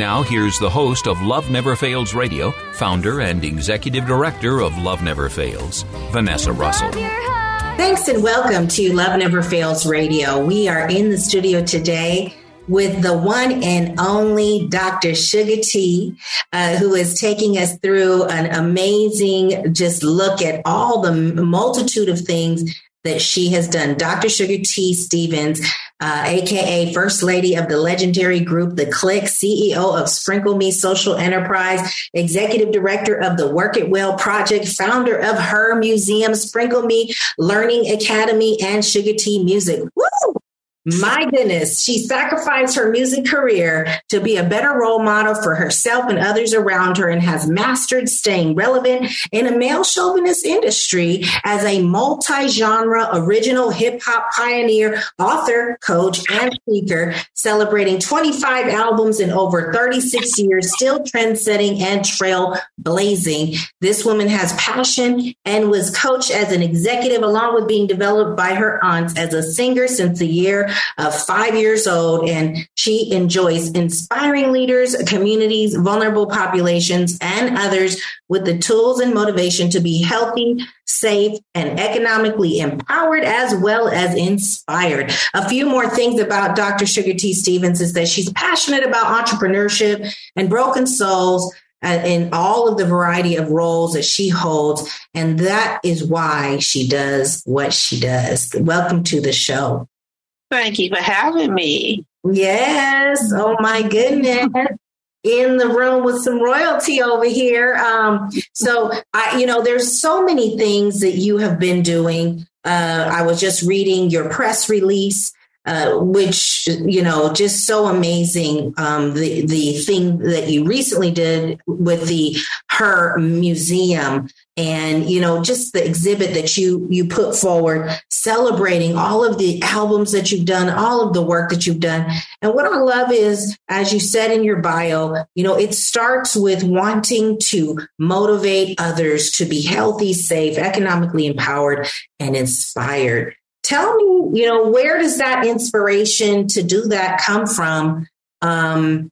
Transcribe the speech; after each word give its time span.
Now, 0.00 0.22
here's 0.22 0.58
the 0.58 0.70
host 0.70 1.06
of 1.06 1.20
Love 1.20 1.50
Never 1.50 1.76
Fails 1.76 2.14
Radio, 2.14 2.52
founder 2.72 3.20
and 3.20 3.44
executive 3.44 4.06
director 4.06 4.62
of 4.62 4.78
Love 4.78 5.02
Never 5.02 5.28
Fails, 5.28 5.82
Vanessa 6.10 6.54
Russell. 6.54 6.90
Thanks 6.90 8.08
and 8.08 8.22
welcome 8.22 8.66
to 8.68 8.94
Love 8.94 9.18
Never 9.18 9.42
Fails 9.42 9.84
Radio. 9.84 10.42
We 10.42 10.68
are 10.68 10.88
in 10.88 11.10
the 11.10 11.18
studio 11.18 11.62
today 11.62 12.34
with 12.66 13.02
the 13.02 13.14
one 13.14 13.62
and 13.62 14.00
only 14.00 14.66
Dr. 14.68 15.14
Sugar 15.14 15.60
T, 15.62 16.16
uh, 16.50 16.78
who 16.78 16.94
is 16.94 17.20
taking 17.20 17.58
us 17.58 17.76
through 17.80 18.24
an 18.24 18.54
amazing 18.54 19.74
just 19.74 20.02
look 20.02 20.40
at 20.40 20.62
all 20.64 21.02
the 21.02 21.12
multitude 21.12 22.08
of 22.08 22.18
things 22.18 22.74
that 23.04 23.20
she 23.20 23.50
has 23.50 23.68
done. 23.68 23.98
Dr. 23.98 24.30
Sugar 24.30 24.62
T. 24.64 24.94
Stevens, 24.94 25.60
uh, 26.00 26.24
aka 26.26 26.92
First 26.92 27.22
Lady 27.22 27.54
of 27.54 27.68
the 27.68 27.76
legendary 27.76 28.40
group 28.40 28.76
The 28.76 28.86
Click, 28.86 29.24
CEO 29.24 30.00
of 30.00 30.08
Sprinkle 30.08 30.56
Me 30.56 30.70
Social 30.70 31.14
Enterprise, 31.14 32.08
Executive 32.14 32.72
Director 32.72 33.14
of 33.16 33.36
the 33.36 33.48
Work 33.48 33.76
It 33.76 33.90
Well 33.90 34.16
Project, 34.16 34.68
founder 34.68 35.16
of 35.16 35.38
her 35.38 35.76
museum, 35.76 36.34
Sprinkle 36.34 36.82
Me 36.82 37.12
Learning 37.38 37.90
Academy, 37.90 38.58
and 38.62 38.84
Sugar 38.84 39.12
T 39.14 39.42
Music. 39.44 39.82
Woo! 39.94 40.39
My 40.86 41.26
goodness, 41.30 41.82
she 41.82 41.98
sacrificed 41.98 42.74
her 42.76 42.90
music 42.90 43.26
career 43.26 44.00
to 44.08 44.18
be 44.18 44.38
a 44.38 44.48
better 44.48 44.72
role 44.72 45.02
model 45.02 45.34
for 45.34 45.54
herself 45.54 46.06
and 46.08 46.18
others 46.18 46.54
around 46.54 46.96
her 46.96 47.10
and 47.10 47.20
has 47.20 47.46
mastered 47.46 48.08
staying 48.08 48.54
relevant 48.54 49.12
in 49.30 49.46
a 49.46 49.54
male 49.54 49.84
chauvinist 49.84 50.46
industry 50.46 51.22
as 51.44 51.62
a 51.64 51.82
multi 51.82 52.48
genre 52.48 53.10
original 53.12 53.68
hip 53.68 54.00
hop 54.02 54.32
pioneer, 54.32 55.02
author, 55.18 55.76
coach, 55.82 56.22
and 56.30 56.58
speaker, 56.66 57.14
celebrating 57.34 57.98
25 57.98 58.68
albums 58.68 59.20
in 59.20 59.30
over 59.30 59.74
36 59.74 60.38
years, 60.38 60.72
still 60.72 61.00
trendsetting 61.00 61.80
and 61.82 62.00
trailblazing. 62.00 63.58
This 63.82 64.02
woman 64.06 64.28
has 64.28 64.54
passion 64.54 65.34
and 65.44 65.70
was 65.70 65.94
coached 65.94 66.30
as 66.30 66.52
an 66.52 66.62
executive 66.62 67.22
along 67.22 67.54
with 67.54 67.68
being 67.68 67.86
developed 67.86 68.34
by 68.34 68.54
her 68.54 68.82
aunts 68.82 69.18
as 69.18 69.34
a 69.34 69.42
singer 69.42 69.86
since 69.86 70.18
the 70.18 70.26
year 70.26 70.69
of 70.98 71.14
five 71.14 71.54
years 71.54 71.86
old. 71.86 72.28
And 72.28 72.68
she 72.74 73.12
enjoys 73.12 73.70
inspiring 73.70 74.52
leaders, 74.52 74.96
communities, 75.06 75.74
vulnerable 75.74 76.26
populations, 76.26 77.18
and 77.20 77.56
others 77.56 78.00
with 78.28 78.44
the 78.44 78.58
tools 78.58 79.00
and 79.00 79.12
motivation 79.12 79.70
to 79.70 79.80
be 79.80 80.02
healthy, 80.02 80.58
safe, 80.86 81.38
and 81.54 81.78
economically 81.80 82.60
empowered 82.60 83.24
as 83.24 83.54
well 83.56 83.88
as 83.88 84.14
inspired. 84.14 85.12
A 85.34 85.48
few 85.48 85.66
more 85.66 85.88
things 85.88 86.20
about 86.20 86.56
Dr. 86.56 86.86
Sugar 86.86 87.14
T. 87.14 87.32
Stevens 87.32 87.80
is 87.80 87.92
that 87.94 88.08
she's 88.08 88.32
passionate 88.32 88.84
about 88.84 89.26
entrepreneurship 89.26 90.14
and 90.36 90.48
broken 90.48 90.86
souls 90.86 91.54
uh, 91.82 92.02
in 92.04 92.30
all 92.32 92.68
of 92.68 92.78
the 92.78 92.86
variety 92.86 93.36
of 93.36 93.50
roles 93.50 93.94
that 93.94 94.04
she 94.04 94.28
holds. 94.28 94.88
And 95.14 95.38
that 95.40 95.80
is 95.82 96.04
why 96.04 96.58
she 96.58 96.88
does 96.88 97.42
what 97.44 97.72
she 97.72 98.00
does. 98.00 98.54
Welcome 98.54 99.02
to 99.04 99.20
the 99.20 99.32
show. 99.32 99.88
Thank 100.50 100.78
you 100.78 100.88
for 100.88 101.00
having 101.00 101.54
me. 101.54 102.04
Yes. 102.24 103.32
Oh 103.34 103.56
my 103.60 103.82
goodness. 103.82 104.48
In 105.22 105.58
the 105.58 105.68
room 105.68 106.02
with 106.04 106.22
some 106.22 106.42
royalty 106.42 107.02
over 107.02 107.26
here. 107.26 107.74
Um, 107.76 108.30
so 108.54 108.90
I, 109.12 109.38
you 109.38 109.46
know, 109.46 109.62
there's 109.62 110.00
so 110.00 110.24
many 110.24 110.56
things 110.56 111.00
that 111.00 111.12
you 111.12 111.38
have 111.38 111.58
been 111.58 111.82
doing. 111.82 112.46
Uh, 112.64 113.10
I 113.12 113.22
was 113.22 113.40
just 113.40 113.62
reading 113.62 114.10
your 114.10 114.28
press 114.30 114.68
release. 114.68 115.32
Uh, 115.66 115.98
which 115.98 116.66
you 116.86 117.02
know 117.02 117.34
just 117.34 117.66
so 117.66 117.84
amazing 117.84 118.72
um, 118.78 119.12
the 119.12 119.44
the 119.44 119.74
thing 119.74 120.16
that 120.20 120.48
you 120.48 120.64
recently 120.64 121.10
did 121.10 121.60
with 121.66 122.08
the 122.08 122.34
her 122.70 123.18
museum 123.18 124.26
and 124.56 125.10
you 125.10 125.20
know 125.20 125.42
just 125.42 125.74
the 125.74 125.86
exhibit 125.86 126.32
that 126.32 126.56
you 126.56 126.86
you 126.90 127.06
put 127.06 127.36
forward 127.36 127.90
celebrating 128.08 128.96
all 128.96 129.22
of 129.22 129.36
the 129.36 129.60
albums 129.60 130.12
that 130.12 130.32
you've 130.32 130.46
done 130.46 130.70
all 130.70 131.06
of 131.06 131.12
the 131.12 131.20
work 131.20 131.50
that 131.50 131.66
you've 131.66 131.78
done. 131.78 132.10
And 132.40 132.54
what 132.54 132.64
i 132.64 132.78
love 132.78 133.12
is 133.12 133.58
as 133.68 133.92
you 133.92 134.00
said 134.00 134.30
in 134.30 134.42
your 134.42 134.62
bio 134.62 135.26
you 135.34 135.44
know 135.44 135.58
it 135.58 135.74
starts 135.74 136.34
with 136.34 136.64
wanting 136.64 137.38
to 137.50 137.78
motivate 137.98 138.80
others 138.80 139.30
to 139.32 139.44
be 139.44 139.60
healthy 139.60 140.14
safe 140.14 140.56
economically 140.56 141.26
empowered 141.26 141.86
and 142.18 142.34
inspired 142.34 143.34
tell 143.70 143.94
me 143.96 144.40
you 144.40 144.46
know 144.46 144.68
where 144.68 144.98
does 144.98 145.18
that 145.18 145.46
inspiration 145.46 146.46
to 146.46 146.62
do 146.62 146.82
that 146.88 147.20
come 147.20 147.46
from 147.46 148.06
um 148.42 149.10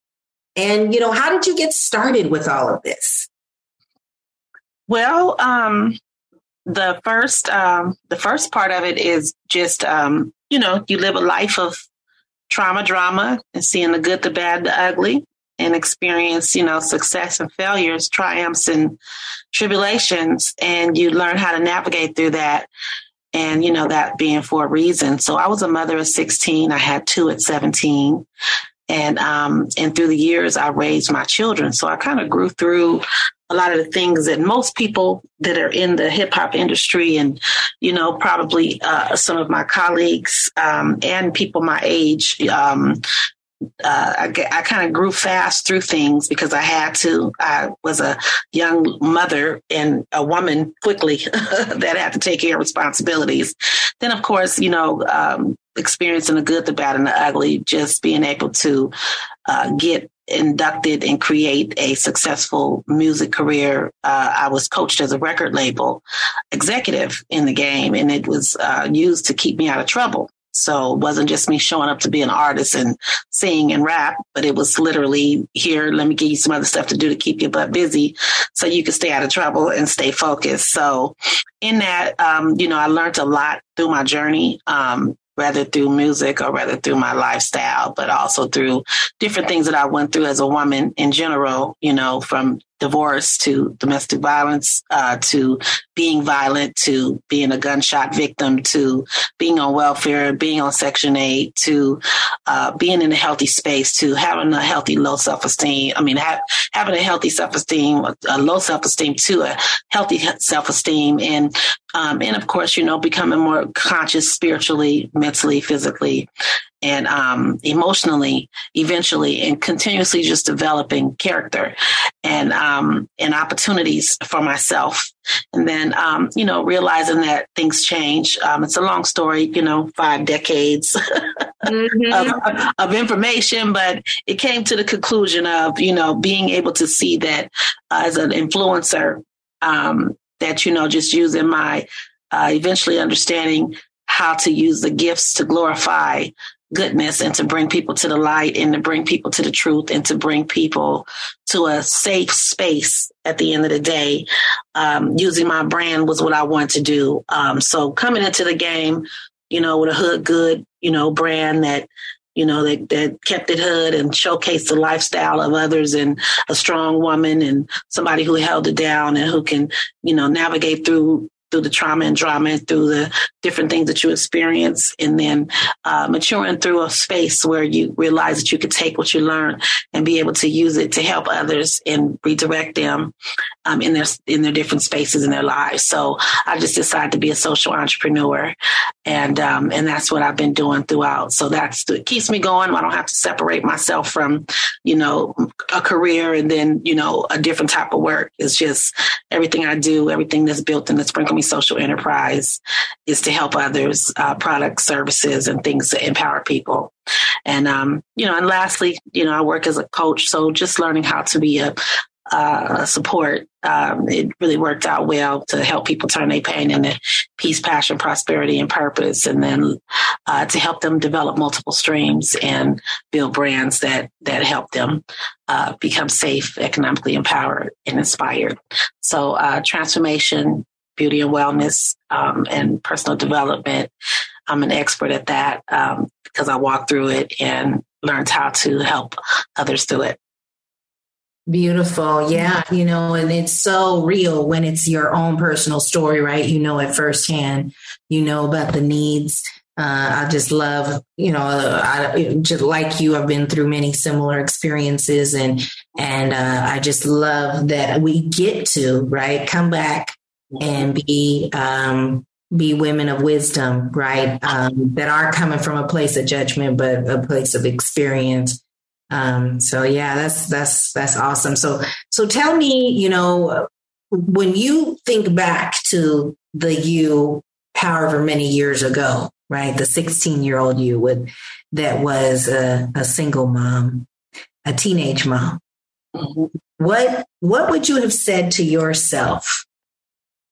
and 0.57 0.93
you 0.93 1.01
know 1.01 1.13
how 1.13 1.31
did 1.31 1.47
you 1.47 1.57
get 1.57 1.73
started 1.73 2.31
with 2.31 2.49
all 2.49 2.69
of 2.69 2.83
this 2.83 3.29
Well, 4.89 5.37
um, 5.39 5.99
the 6.65 7.01
first 7.05 7.49
um, 7.51 7.97
the 8.09 8.17
first 8.17 8.51
part 8.51 8.71
of 8.73 8.85
it 8.85 8.99
is 8.99 9.35
just 9.49 9.85
um, 9.85 10.33
you 10.51 10.59
know 10.59 10.85
you 10.89 10.99
live 10.99 11.15
a 11.15 11.21
life 11.21 11.59
of 11.59 11.77
trauma, 12.51 12.83
drama, 12.83 13.41
and 13.53 13.63
seeing 13.63 13.93
the 13.93 13.99
good, 13.99 14.23
the 14.23 14.31
bad, 14.31 14.65
the 14.65 14.81
ugly, 14.81 15.25
and 15.59 15.75
experience 15.75 16.57
you 16.57 16.65
know 16.65 16.81
success 16.81 17.39
and 17.41 17.53
failures, 17.53 18.09
triumphs 18.09 18.67
and 18.67 18.99
tribulations, 19.53 20.55
and 20.61 20.97
you 20.97 21.11
learn 21.11 21.37
how 21.37 21.53
to 21.57 21.63
navigate 21.63 22.17
through 22.17 22.31
that. 22.31 22.67
And 23.35 23.65
you 23.65 23.73
know 23.73 23.89
that 23.89 24.17
being 24.17 24.43
for 24.43 24.65
a 24.65 24.69
reason. 24.69 25.19
So 25.19 25.37
I 25.37 25.49
was 25.49 25.63
a 25.63 25.69
mother 25.69 25.99
of 25.99 26.07
16. 26.07 26.73
I 26.73 26.79
had 26.79 27.07
two 27.07 27.29
at 27.31 27.41
17. 27.41 28.27
and 28.89 29.19
um, 29.19 29.69
and 29.77 29.95
through 29.95 30.09
the 30.09 30.17
years 30.17 30.57
I 30.57 30.69
raised 30.69 31.13
my 31.13 31.25
children. 31.25 31.73
So 31.73 31.89
I 31.89 31.97
kind 31.97 32.21
of 32.21 32.31
grew 32.31 32.49
through 32.49 33.03
a 33.51 33.55
lot 33.55 33.73
of 33.73 33.79
the 33.79 33.91
things 33.91 34.27
that 34.27 34.41
most 34.41 34.77
people 34.77 35.23
that 35.41 35.57
are 35.59 35.71
in 35.71 35.97
the 35.97 36.11
hip 36.11 36.35
hop 36.35 36.55
industry 36.55 37.17
and 37.17 37.41
you 37.81 37.93
know 37.93 38.15
probably 38.15 38.81
uh, 38.83 39.17
some 39.17 39.37
of 39.37 39.49
my 39.49 39.65
colleagues 39.65 40.51
um, 40.57 40.99
and 41.03 41.33
people 41.33 41.63
my 41.63 41.81
age 41.83 42.41
um, 42.49 43.01
uh, 43.83 44.15
I, 44.19 44.27
I 44.51 44.63
kind 44.63 44.87
of 44.87 44.93
grew 44.93 45.13
fast 45.13 45.67
through 45.67 45.83
things 45.83 46.29
because 46.29 46.53
I 46.53 46.61
had 46.61 46.95
to. 46.97 47.33
I 47.41 47.71
was 47.83 48.01
a 48.01 48.19
young 48.53 48.99
mother 49.01 49.61
and 49.71 50.07
a 50.13 50.25
woman 50.25 50.75
quickly 50.83 51.17
that 51.33 51.95
had 51.97 52.13
to 52.15 52.19
take 52.19 52.41
care 52.41 52.57
of 52.57 52.61
responsibilities. 52.61 53.55
Then, 54.01 54.13
of 54.13 54.23
course, 54.23 54.59
you 54.59 54.71
know, 54.71 55.05
um, 55.07 55.57
experiencing 55.77 56.37
the 56.37 56.43
good, 56.43 56.67
the 56.67 56.73
bad, 56.73 56.97
and 56.97 57.07
the 57.07 57.21
ugly, 57.21 57.59
just 57.61 58.03
being 58.03 58.25
able 58.25 58.51
to 58.51 58.91
uh, 59.49 59.71
get 59.77 60.11
inducted 60.29 61.03
and 61.03 61.21
create 61.21 61.73
a 61.79 61.95
successful 61.95 62.85
music 62.87 63.33
career. 63.33 63.93
Uh, 64.05 64.35
I 64.37 64.49
was 64.49 64.69
coached 64.69 65.01
as 65.01 65.13
a 65.13 65.19
record 65.19 65.55
label 65.55 66.03
executive 66.53 67.25
in 67.31 67.47
the 67.47 67.55
game, 67.55 67.95
and 67.95 68.11
it 68.11 68.29
was 68.29 68.57
uh, 68.61 68.89
used 68.93 69.27
to 69.27 69.35
keep 69.35 69.57
me 69.59 69.69
out 69.69 69.81
of 69.81 69.87
trouble. 69.87 70.31
So 70.53 70.95
it 70.95 70.99
wasn't 70.99 71.29
just 71.29 71.49
me 71.49 71.59
showing 71.59 71.89
up 71.89 72.01
to 72.01 72.11
be 72.11 72.23
an 72.23 72.31
artist 72.31 72.75
and 72.75 72.97
sing 73.31 73.73
and 73.73 73.85
rap, 73.85 74.17
but 74.35 74.45
it 74.45 74.55
was 74.55 74.79
literally 74.79 75.47
here, 75.53 75.93
let 75.93 76.07
me 76.07 76.15
give 76.15 76.31
you 76.31 76.37
some 76.37 76.53
other 76.53 76.65
stuff 76.65 76.89
to 76.89 76.97
do 76.97 77.09
to 77.09 77.17
keep 77.17 77.41
your 77.41 77.51
butt 77.51 77.73
busy 77.73 78.17
so 78.55 78.67
you 78.67 78.83
can 78.83 78.93
stay 78.93 79.13
out 79.13 79.23
of 79.23 79.31
trouble 79.31 79.69
and 79.69 79.89
stay 79.89 80.11
focused. 80.11 80.73
So 80.73 81.17
in 81.61 81.79
that, 81.79 82.19
um, 82.19 82.59
you 82.59 82.69
know, 82.69 82.79
I 82.79 82.87
learned 82.87 83.19
a 83.19 83.25
lot 83.25 83.63
through 83.77 83.89
my 83.89 84.05
journey. 84.05 84.61
Um, 84.67 85.17
rather 85.39 85.65
through 85.65 85.89
music 85.89 86.41
or 86.41 86.53
rather 86.53 86.77
through 86.77 86.97
my 86.97 87.13
lifestyle, 87.13 87.93
but 87.93 88.11
also 88.11 88.49
through 88.49 88.83
different 89.21 89.49
things 89.49 89.67
that 89.67 89.75
I 89.75 89.87
went 89.87 90.13
through 90.13 90.27
as 90.27 90.41
a 90.41 90.47
woman 90.47 90.93
in 90.97 91.13
general, 91.13 91.77
you 91.81 91.93
know, 91.93 92.21
from 92.21 92.59
divorce 92.79 93.37
to 93.39 93.75
domestic 93.79 94.21
violence 94.21 94.83
uh, 94.91 95.17
to 95.21 95.59
being 95.95 96.23
violent 96.23 96.77
to 96.77 97.21
being 97.29 97.51
a 97.51 97.59
gunshot 97.59 98.15
victim 98.15 98.63
to 98.63 99.05
being 99.39 99.59
on 99.59 99.75
welfare, 99.75 100.33
being 100.33 100.61
on 100.61 100.73
Section 100.73 101.17
8 101.17 101.55
to 101.57 102.01
uh, 102.47 102.77
being 102.77 103.03
in 103.03 103.13
a 103.13 103.17
healthy 103.17 103.47
space 103.47 103.97
to 103.97 104.15
having 104.15 104.53
a 104.53 104.63
healthy 104.63 104.97
low 104.97 105.17
self 105.17 105.45
esteem. 105.45 105.93
I 105.97 106.03
mean, 106.03 106.17
ha- 106.17 106.41
having 106.73 106.95
a 106.95 107.03
healthy 107.03 107.31
self 107.31 107.55
esteem, 107.55 108.05
a 108.29 108.39
low 108.39 108.59
self 108.59 108.85
esteem 108.85 109.15
to 109.15 109.43
a 109.43 109.57
healthy 109.89 110.19
self 110.39 110.69
esteem, 110.69 111.21
and 111.21 111.57
um, 111.95 112.23
and 112.23 112.37
of 112.37 112.47
course, 112.47 112.77
you 112.77 112.85
know, 112.85 112.99
becoming 112.99 113.39
more 113.39 113.67
conscious 113.75 114.33
spiritually, 114.33 115.11
mentally, 115.15 115.61
physically, 115.61 116.29
and 116.83 117.07
um, 117.07 117.59
emotionally 117.63 118.49
eventually 118.75 119.41
and 119.43 119.61
continuously 119.61 120.23
just 120.23 120.47
developing 120.47 121.15
character 121.17 121.75
and 122.23 122.53
um, 122.53 123.09
and 123.19 123.35
opportunities 123.35 124.17
for 124.25 124.41
myself 124.41 125.11
and 125.53 125.69
then 125.69 125.95
um, 125.95 126.31
you 126.37 126.45
know 126.45 126.63
realizing 126.63 127.21
that 127.21 127.47
things 127.57 127.85
change 127.85 128.39
um, 128.39 128.63
it's 128.63 128.77
a 128.77 128.81
long 128.81 129.05
story 129.05 129.45
you 129.45 129.63
know 129.63 129.91
five 129.97 130.25
decades 130.25 130.97
mm-hmm. 131.65 132.13
of, 132.13 132.75
of, 132.79 132.95
information 132.95 133.73
but 133.73 134.03
it 134.27 134.39
came 134.39 134.63
to 134.65 134.77
the 134.77 134.85
conclusion 134.85 135.47
of 135.47 135.79
you 135.81 135.93
know 135.93 136.15
being 136.15 136.49
able 136.51 136.73
to 136.73 136.87
see 136.87 137.17
that 137.17 137.51
uh, 137.91 138.03
as 138.05 138.17
an 138.17 138.31
influencer 138.31 139.23
um, 139.63 140.17
that 140.41 140.65
you 140.65 140.73
know 140.73 140.87
just 140.87 141.13
using 141.13 141.49
my 141.49 141.87
uh, 142.31 142.51
eventually 142.53 142.99
understanding 142.99 143.75
how 144.07 144.35
to 144.35 144.51
use 144.51 144.81
the 144.81 144.91
gifts 144.91 145.35
to 145.35 145.45
glorify 145.45 146.27
goodness 146.75 147.21
and 147.21 147.35
to 147.35 147.45
bring 147.45 147.69
people 147.69 147.95
to 147.95 148.09
the 148.09 148.17
light 148.17 148.57
and 148.57 148.75
to 148.75 148.81
bring 148.81 149.05
people 149.05 149.31
to 149.31 149.43
the 149.43 149.51
truth 149.51 149.91
and 149.91 150.05
to 150.05 150.17
bring 150.17 150.47
people 150.47 151.07
to 151.47 151.67
a 151.67 151.83
safe 151.83 152.31
space 152.31 153.11
at 153.25 153.39
the 153.39 153.55
end 153.55 153.65
of 153.65 153.71
the 153.71 153.81
day. 153.81 154.27
Um, 154.75 155.17
using 155.19 155.47
my 155.47 155.63
brand 155.65 156.07
was 156.07 156.23
what 156.23 156.33
I 156.33 156.43
wanted 156.43 156.71
to 156.71 156.83
do. 156.83 157.25
Um, 157.29 157.61
so 157.61 157.91
coming 157.91 158.23
into 158.23 158.45
the 158.45 158.55
game, 158.55 159.07
you 159.51 159.61
know, 159.61 159.79
with 159.79 159.91
a 159.91 159.95
hood 159.95 160.25
good, 160.25 160.65
you 160.81 160.91
know, 160.91 161.11
brand 161.11 161.65
that, 161.65 161.89
you 162.35 162.45
know, 162.47 162.63
that, 162.63 162.89
that 162.91 163.25
kept 163.25 163.51
it 163.51 163.59
hood 163.59 163.95
and 163.95 164.13
showcased 164.13 164.69
the 164.69 164.77
lifestyle 164.77 165.41
of 165.41 165.55
others 165.55 165.95
and 165.95 166.21
a 166.49 166.55
strong 166.55 167.01
woman 167.01 167.43
and 167.43 167.69
somebody 167.89 168.23
who 168.23 168.35
held 168.35 168.67
it 168.67 168.77
down 168.77 169.17
and 169.17 169.31
who 169.31 169.43
can, 169.43 169.71
you 170.03 170.15
know, 170.15 170.29
navigate 170.29 170.85
through 170.85 171.29
through 171.51 171.63
the 171.63 171.71
trauma 171.71 172.05
and 172.05 172.17
drama 172.17 172.51
and 172.51 172.67
through 172.67 172.89
the 172.89 173.13
different 173.43 173.71
things 173.71 173.87
that 173.87 174.03
you 174.03 174.11
experience 174.11 174.95
and 174.99 175.19
then 175.19 175.49
uh, 175.85 176.09
maturing 176.09 176.59
through 176.59 176.83
a 176.83 176.91
space 176.91 177.45
where 177.45 177.63
you 177.63 177.95
realize 177.97 178.39
that 178.39 178.53
you 178.53 178.59
could 178.59 178.71
take 178.71 178.99
what 178.99 179.15
you 179.15 179.21
learn 179.21 179.61
and 179.93 180.05
be 180.05 180.19
able 180.19 180.33
to 180.33 180.49
use 180.49 180.77
it 180.77 180.93
to 180.93 181.03
help 181.03 181.27
others 181.29 181.81
and 181.87 182.19
redirect 182.25 182.75
them 182.75 183.13
um, 183.65 183.81
in 183.81 183.93
their 183.95 184.05
in 184.27 184.43
their 184.43 184.53
different 184.53 184.83
spaces 184.83 185.25
in 185.25 185.31
their 185.31 185.43
lives. 185.43 185.85
So 185.85 186.19
i 186.47 186.59
just 186.59 186.75
decided 186.75 187.13
to 187.13 187.19
be 187.19 187.31
a 187.31 187.35
social 187.35 187.73
entrepreneur 187.73 188.55
and 189.05 189.39
um, 189.41 189.73
and 189.73 189.87
that's 189.87 190.11
what 190.11 190.23
i've 190.23 190.37
been 190.37 190.55
doing 190.55 190.83
throughout. 190.85 191.33
So 191.33 191.49
that's 191.49 191.89
it 191.91 192.07
keeps 192.07 192.31
me 192.31 192.39
going. 192.39 192.71
I 192.71 192.81
don't 192.81 192.93
have 192.93 193.07
to 193.07 193.15
separate 193.15 193.65
myself 193.65 194.11
from 194.11 194.47
you 194.85 194.97
know 194.97 195.35
a 195.73 195.81
career 195.81 196.35
and 196.35 196.51
then 196.51 196.83
you 196.85 196.95
know 196.95 197.27
a 197.31 197.39
different 197.41 197.71
type 197.71 197.93
of 197.93 198.01
work. 198.01 198.33
It's 198.39 198.57
just 198.57 198.95
everything 199.31 199.67
i 199.67 199.75
do 199.75 200.11
everything 200.11 200.45
that's 200.45 200.61
built 200.61 200.89
in 200.91 200.97
the 200.97 201.05
sprinkle 201.05 201.35
social 201.43 201.79
enterprise 201.79 202.61
is 203.07 203.21
to 203.23 203.33
help 203.33 203.57
others, 203.57 204.13
uh, 204.17 204.35
products, 204.35 204.85
services, 204.85 205.49
and 205.49 205.63
things 205.63 205.91
to 205.91 206.07
empower 206.07 206.43
people. 206.43 206.93
And, 207.45 207.67
um, 207.67 208.03
you 208.17 208.27
know, 208.27 208.37
and 208.37 208.47
lastly, 208.47 208.99
you 209.13 209.25
know, 209.25 209.33
I 209.33 209.41
work 209.41 209.67
as 209.67 209.79
a 209.79 209.89
coach. 209.89 210.29
So 210.29 210.51
just 210.51 210.79
learning 210.79 211.05
how 211.05 211.23
to 211.23 211.39
be 211.39 211.59
a, 211.59 211.75
support. 212.85 213.49
Um, 213.63 214.09
it 214.09 214.31
really 214.41 214.57
worked 214.57 214.87
out 214.87 215.07
well 215.07 215.45
to 215.47 215.65
help 215.65 215.87
people 215.87 216.09
turn 216.09 216.29
their 216.29 216.41
pain 216.41 216.71
into 216.71 216.99
peace, 217.37 217.61
passion, 217.61 217.99
prosperity, 217.99 218.61
and 218.61 218.71
purpose, 218.71 219.27
and 219.27 219.43
then 219.43 219.79
uh, 220.27 220.47
to 220.47 220.59
help 220.59 220.81
them 220.81 220.99
develop 220.99 221.37
multiple 221.37 221.73
streams 221.73 222.37
and 222.43 222.81
build 223.11 223.35
brands 223.35 223.81
that 223.81 224.11
that 224.23 224.43
help 224.43 224.71
them 224.71 225.05
uh, 225.49 225.75
become 225.81 226.09
safe, 226.09 226.59
economically 226.59 227.15
empowered, 227.15 227.71
and 227.87 227.99
inspired. 227.99 228.59
So, 229.01 229.33
uh, 229.33 229.63
transformation 229.65 230.65
beauty 230.99 231.23
and 231.23 231.31
wellness 231.31 231.97
um, 232.11 232.47
and 232.51 232.83
personal 232.83 233.17
development. 233.17 233.91
I'm 234.47 234.63
an 234.63 234.73
expert 234.73 235.11
at 235.11 235.27
that 235.27 235.63
um, 235.69 236.09
because 236.25 236.49
I 236.49 236.57
walked 236.57 236.91
through 236.91 237.09
it 237.11 237.35
and 237.41 237.83
learned 238.03 238.29
how 238.29 238.51
to 238.51 238.81
help 238.81 239.15
others 239.57 239.87
do 239.87 240.03
it. 240.03 240.19
Beautiful. 241.49 242.31
Yeah. 242.31 242.63
You 242.71 242.85
know, 242.85 243.15
and 243.15 243.33
it's 243.33 243.53
so 243.53 244.05
real 244.05 244.47
when 244.47 244.65
it's 244.65 244.87
your 244.87 245.15
own 245.15 245.39
personal 245.39 245.81
story, 245.81 246.21
right? 246.21 246.45
You 246.45 246.59
know 246.59 246.79
it 246.79 246.95
firsthand. 246.95 247.75
You 248.11 248.23
know 248.23 248.47
about 248.47 248.75
the 248.75 248.83
needs. 248.83 249.43
Uh, 249.79 250.25
I 250.27 250.29
just 250.29 250.51
love, 250.51 251.03
you 251.17 251.31
know, 251.31 251.41
I 251.41 252.37
just 252.43 252.63
like 252.63 253.01
you. 253.01 253.17
I've 253.17 253.29
been 253.29 253.47
through 253.47 253.69
many 253.69 253.93
similar 253.93 254.41
experiences, 254.41 255.35
and 255.35 255.63
and 255.97 256.33
uh, 256.33 256.67
I 256.67 256.81
just 256.81 257.07
love 257.07 257.69
that 257.69 258.03
we 258.03 258.23
get 258.23 258.67
to 258.71 259.03
right 259.03 259.49
come 259.49 259.71
back 259.71 260.18
and 260.61 260.95
be 260.95 261.51
um, 261.53 262.27
be 262.55 262.75
women 262.75 263.09
of 263.09 263.23
wisdom, 263.23 263.91
right? 263.93 264.39
Um, 264.43 264.95
that 264.95 265.09
are 265.09 265.33
coming 265.33 265.59
from 265.59 265.77
a 265.77 265.87
place 265.87 266.17
of 266.17 266.27
judgment, 266.27 266.77
but 266.77 267.09
a 267.09 267.27
place 267.27 267.55
of 267.55 267.67
experience. 267.67 268.63
Um, 269.11 269.61
so 269.61 269.83
yeah, 269.83 270.15
that's 270.15 270.47
that's 270.47 270.93
that's 270.93 271.17
awesome. 271.17 271.57
So 271.57 271.83
so 272.11 272.27
tell 272.27 272.57
me, 272.57 272.91
you 272.91 273.09
know, 273.09 273.69
when 274.11 274.55
you 274.55 274.99
think 275.05 275.35
back 275.35 275.75
to 275.85 276.37
the 276.55 276.75
you, 276.75 277.43
however 277.75 278.23
many 278.23 278.49
years 278.49 278.83
ago, 278.83 279.31
right? 279.51 279.77
The 279.77 279.87
16 279.87 280.43
year 280.43 280.59
old 280.59 280.81
you 280.81 280.99
with 280.99 281.31
that 281.73 282.01
was 282.03 282.49
a, 282.49 282.91
a 282.95 283.05
single 283.05 283.47
mom, 283.47 284.07
a 284.65 284.73
teenage 284.73 285.27
mom. 285.27 285.59
Mm-hmm. 286.17 286.47
What 286.79 287.27
what 287.41 287.71
would 287.71 287.89
you 287.89 288.01
have 288.03 288.13
said 288.13 288.53
to 288.53 288.65
yourself 288.65 289.67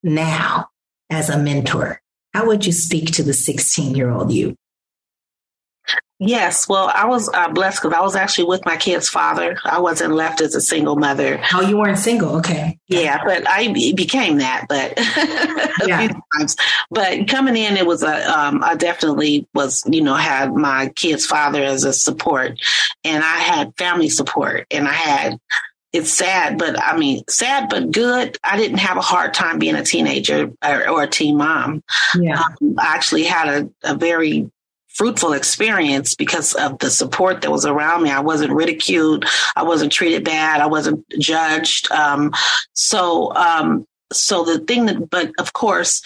now 0.02 0.70
as 1.10 1.28
a 1.30 1.38
mentor? 1.38 2.00
How 2.34 2.46
would 2.46 2.66
you 2.66 2.72
speak 2.72 3.12
to 3.12 3.22
the 3.22 3.32
16 3.32 3.94
year 3.94 4.10
old 4.10 4.32
you? 4.32 4.56
Yes, 6.18 6.66
well, 6.66 6.90
I 6.94 7.04
was 7.04 7.28
uh, 7.28 7.50
blessed 7.50 7.82
because 7.82 7.94
I 7.94 8.00
was 8.00 8.16
actually 8.16 8.44
with 8.44 8.64
my 8.64 8.78
kid's 8.78 9.06
father. 9.06 9.58
I 9.64 9.80
wasn't 9.80 10.14
left 10.14 10.40
as 10.40 10.54
a 10.54 10.62
single 10.62 10.96
mother. 10.96 11.42
Oh, 11.52 11.60
you 11.60 11.76
weren't 11.76 11.98
single? 11.98 12.36
Okay. 12.36 12.78
Yeah, 12.88 13.22
but 13.22 13.46
I 13.46 13.70
became 13.92 14.38
that, 14.38 14.64
but 14.66 14.92
a 14.98 15.86
yeah. 15.86 16.08
few 16.08 16.22
times. 16.38 16.56
But 16.90 17.28
coming 17.28 17.54
in, 17.54 17.76
it 17.76 17.86
was 17.86 18.02
a. 18.02 18.30
Um, 18.30 18.64
I 18.64 18.76
definitely 18.76 19.46
was, 19.52 19.84
you 19.90 20.00
know, 20.00 20.14
had 20.14 20.54
my 20.54 20.90
kid's 20.96 21.26
father 21.26 21.62
as 21.62 21.84
a 21.84 21.92
support, 21.92 22.58
and 23.04 23.22
I 23.22 23.36
had 23.36 23.76
family 23.76 24.08
support, 24.08 24.66
and 24.70 24.88
I 24.88 24.94
had 24.94 25.38
it's 25.96 26.12
sad, 26.12 26.58
but 26.58 26.80
I 26.80 26.96
mean, 26.96 27.22
sad 27.28 27.68
but 27.68 27.90
good. 27.90 28.38
I 28.44 28.56
didn't 28.56 28.78
have 28.78 28.96
a 28.96 29.02
hard 29.02 29.34
time 29.34 29.58
being 29.58 29.74
a 29.74 29.82
teenager 29.82 30.50
or, 30.64 30.88
or 30.88 31.02
a 31.02 31.06
teen 31.08 31.36
mom. 31.36 31.82
Yeah. 32.18 32.40
Um, 32.40 32.74
I 32.78 32.94
actually 32.94 33.24
had 33.24 33.48
a, 33.48 33.70
a 33.82 33.94
very 33.94 34.50
fruitful 34.88 35.34
experience 35.34 36.14
because 36.14 36.54
of 36.54 36.78
the 36.78 36.90
support 36.90 37.42
that 37.42 37.50
was 37.50 37.66
around 37.66 38.02
me. 38.02 38.10
I 38.10 38.20
wasn't 38.20 38.52
ridiculed. 38.52 39.26
I 39.54 39.62
wasn't 39.62 39.92
treated 39.92 40.24
bad. 40.24 40.60
I 40.60 40.66
wasn't 40.66 41.04
judged. 41.18 41.90
Um, 41.92 42.32
so, 42.72 43.34
um, 43.34 43.86
so 44.12 44.44
the 44.44 44.58
thing 44.58 44.86
that, 44.86 45.10
but 45.10 45.32
of 45.38 45.52
course, 45.52 46.02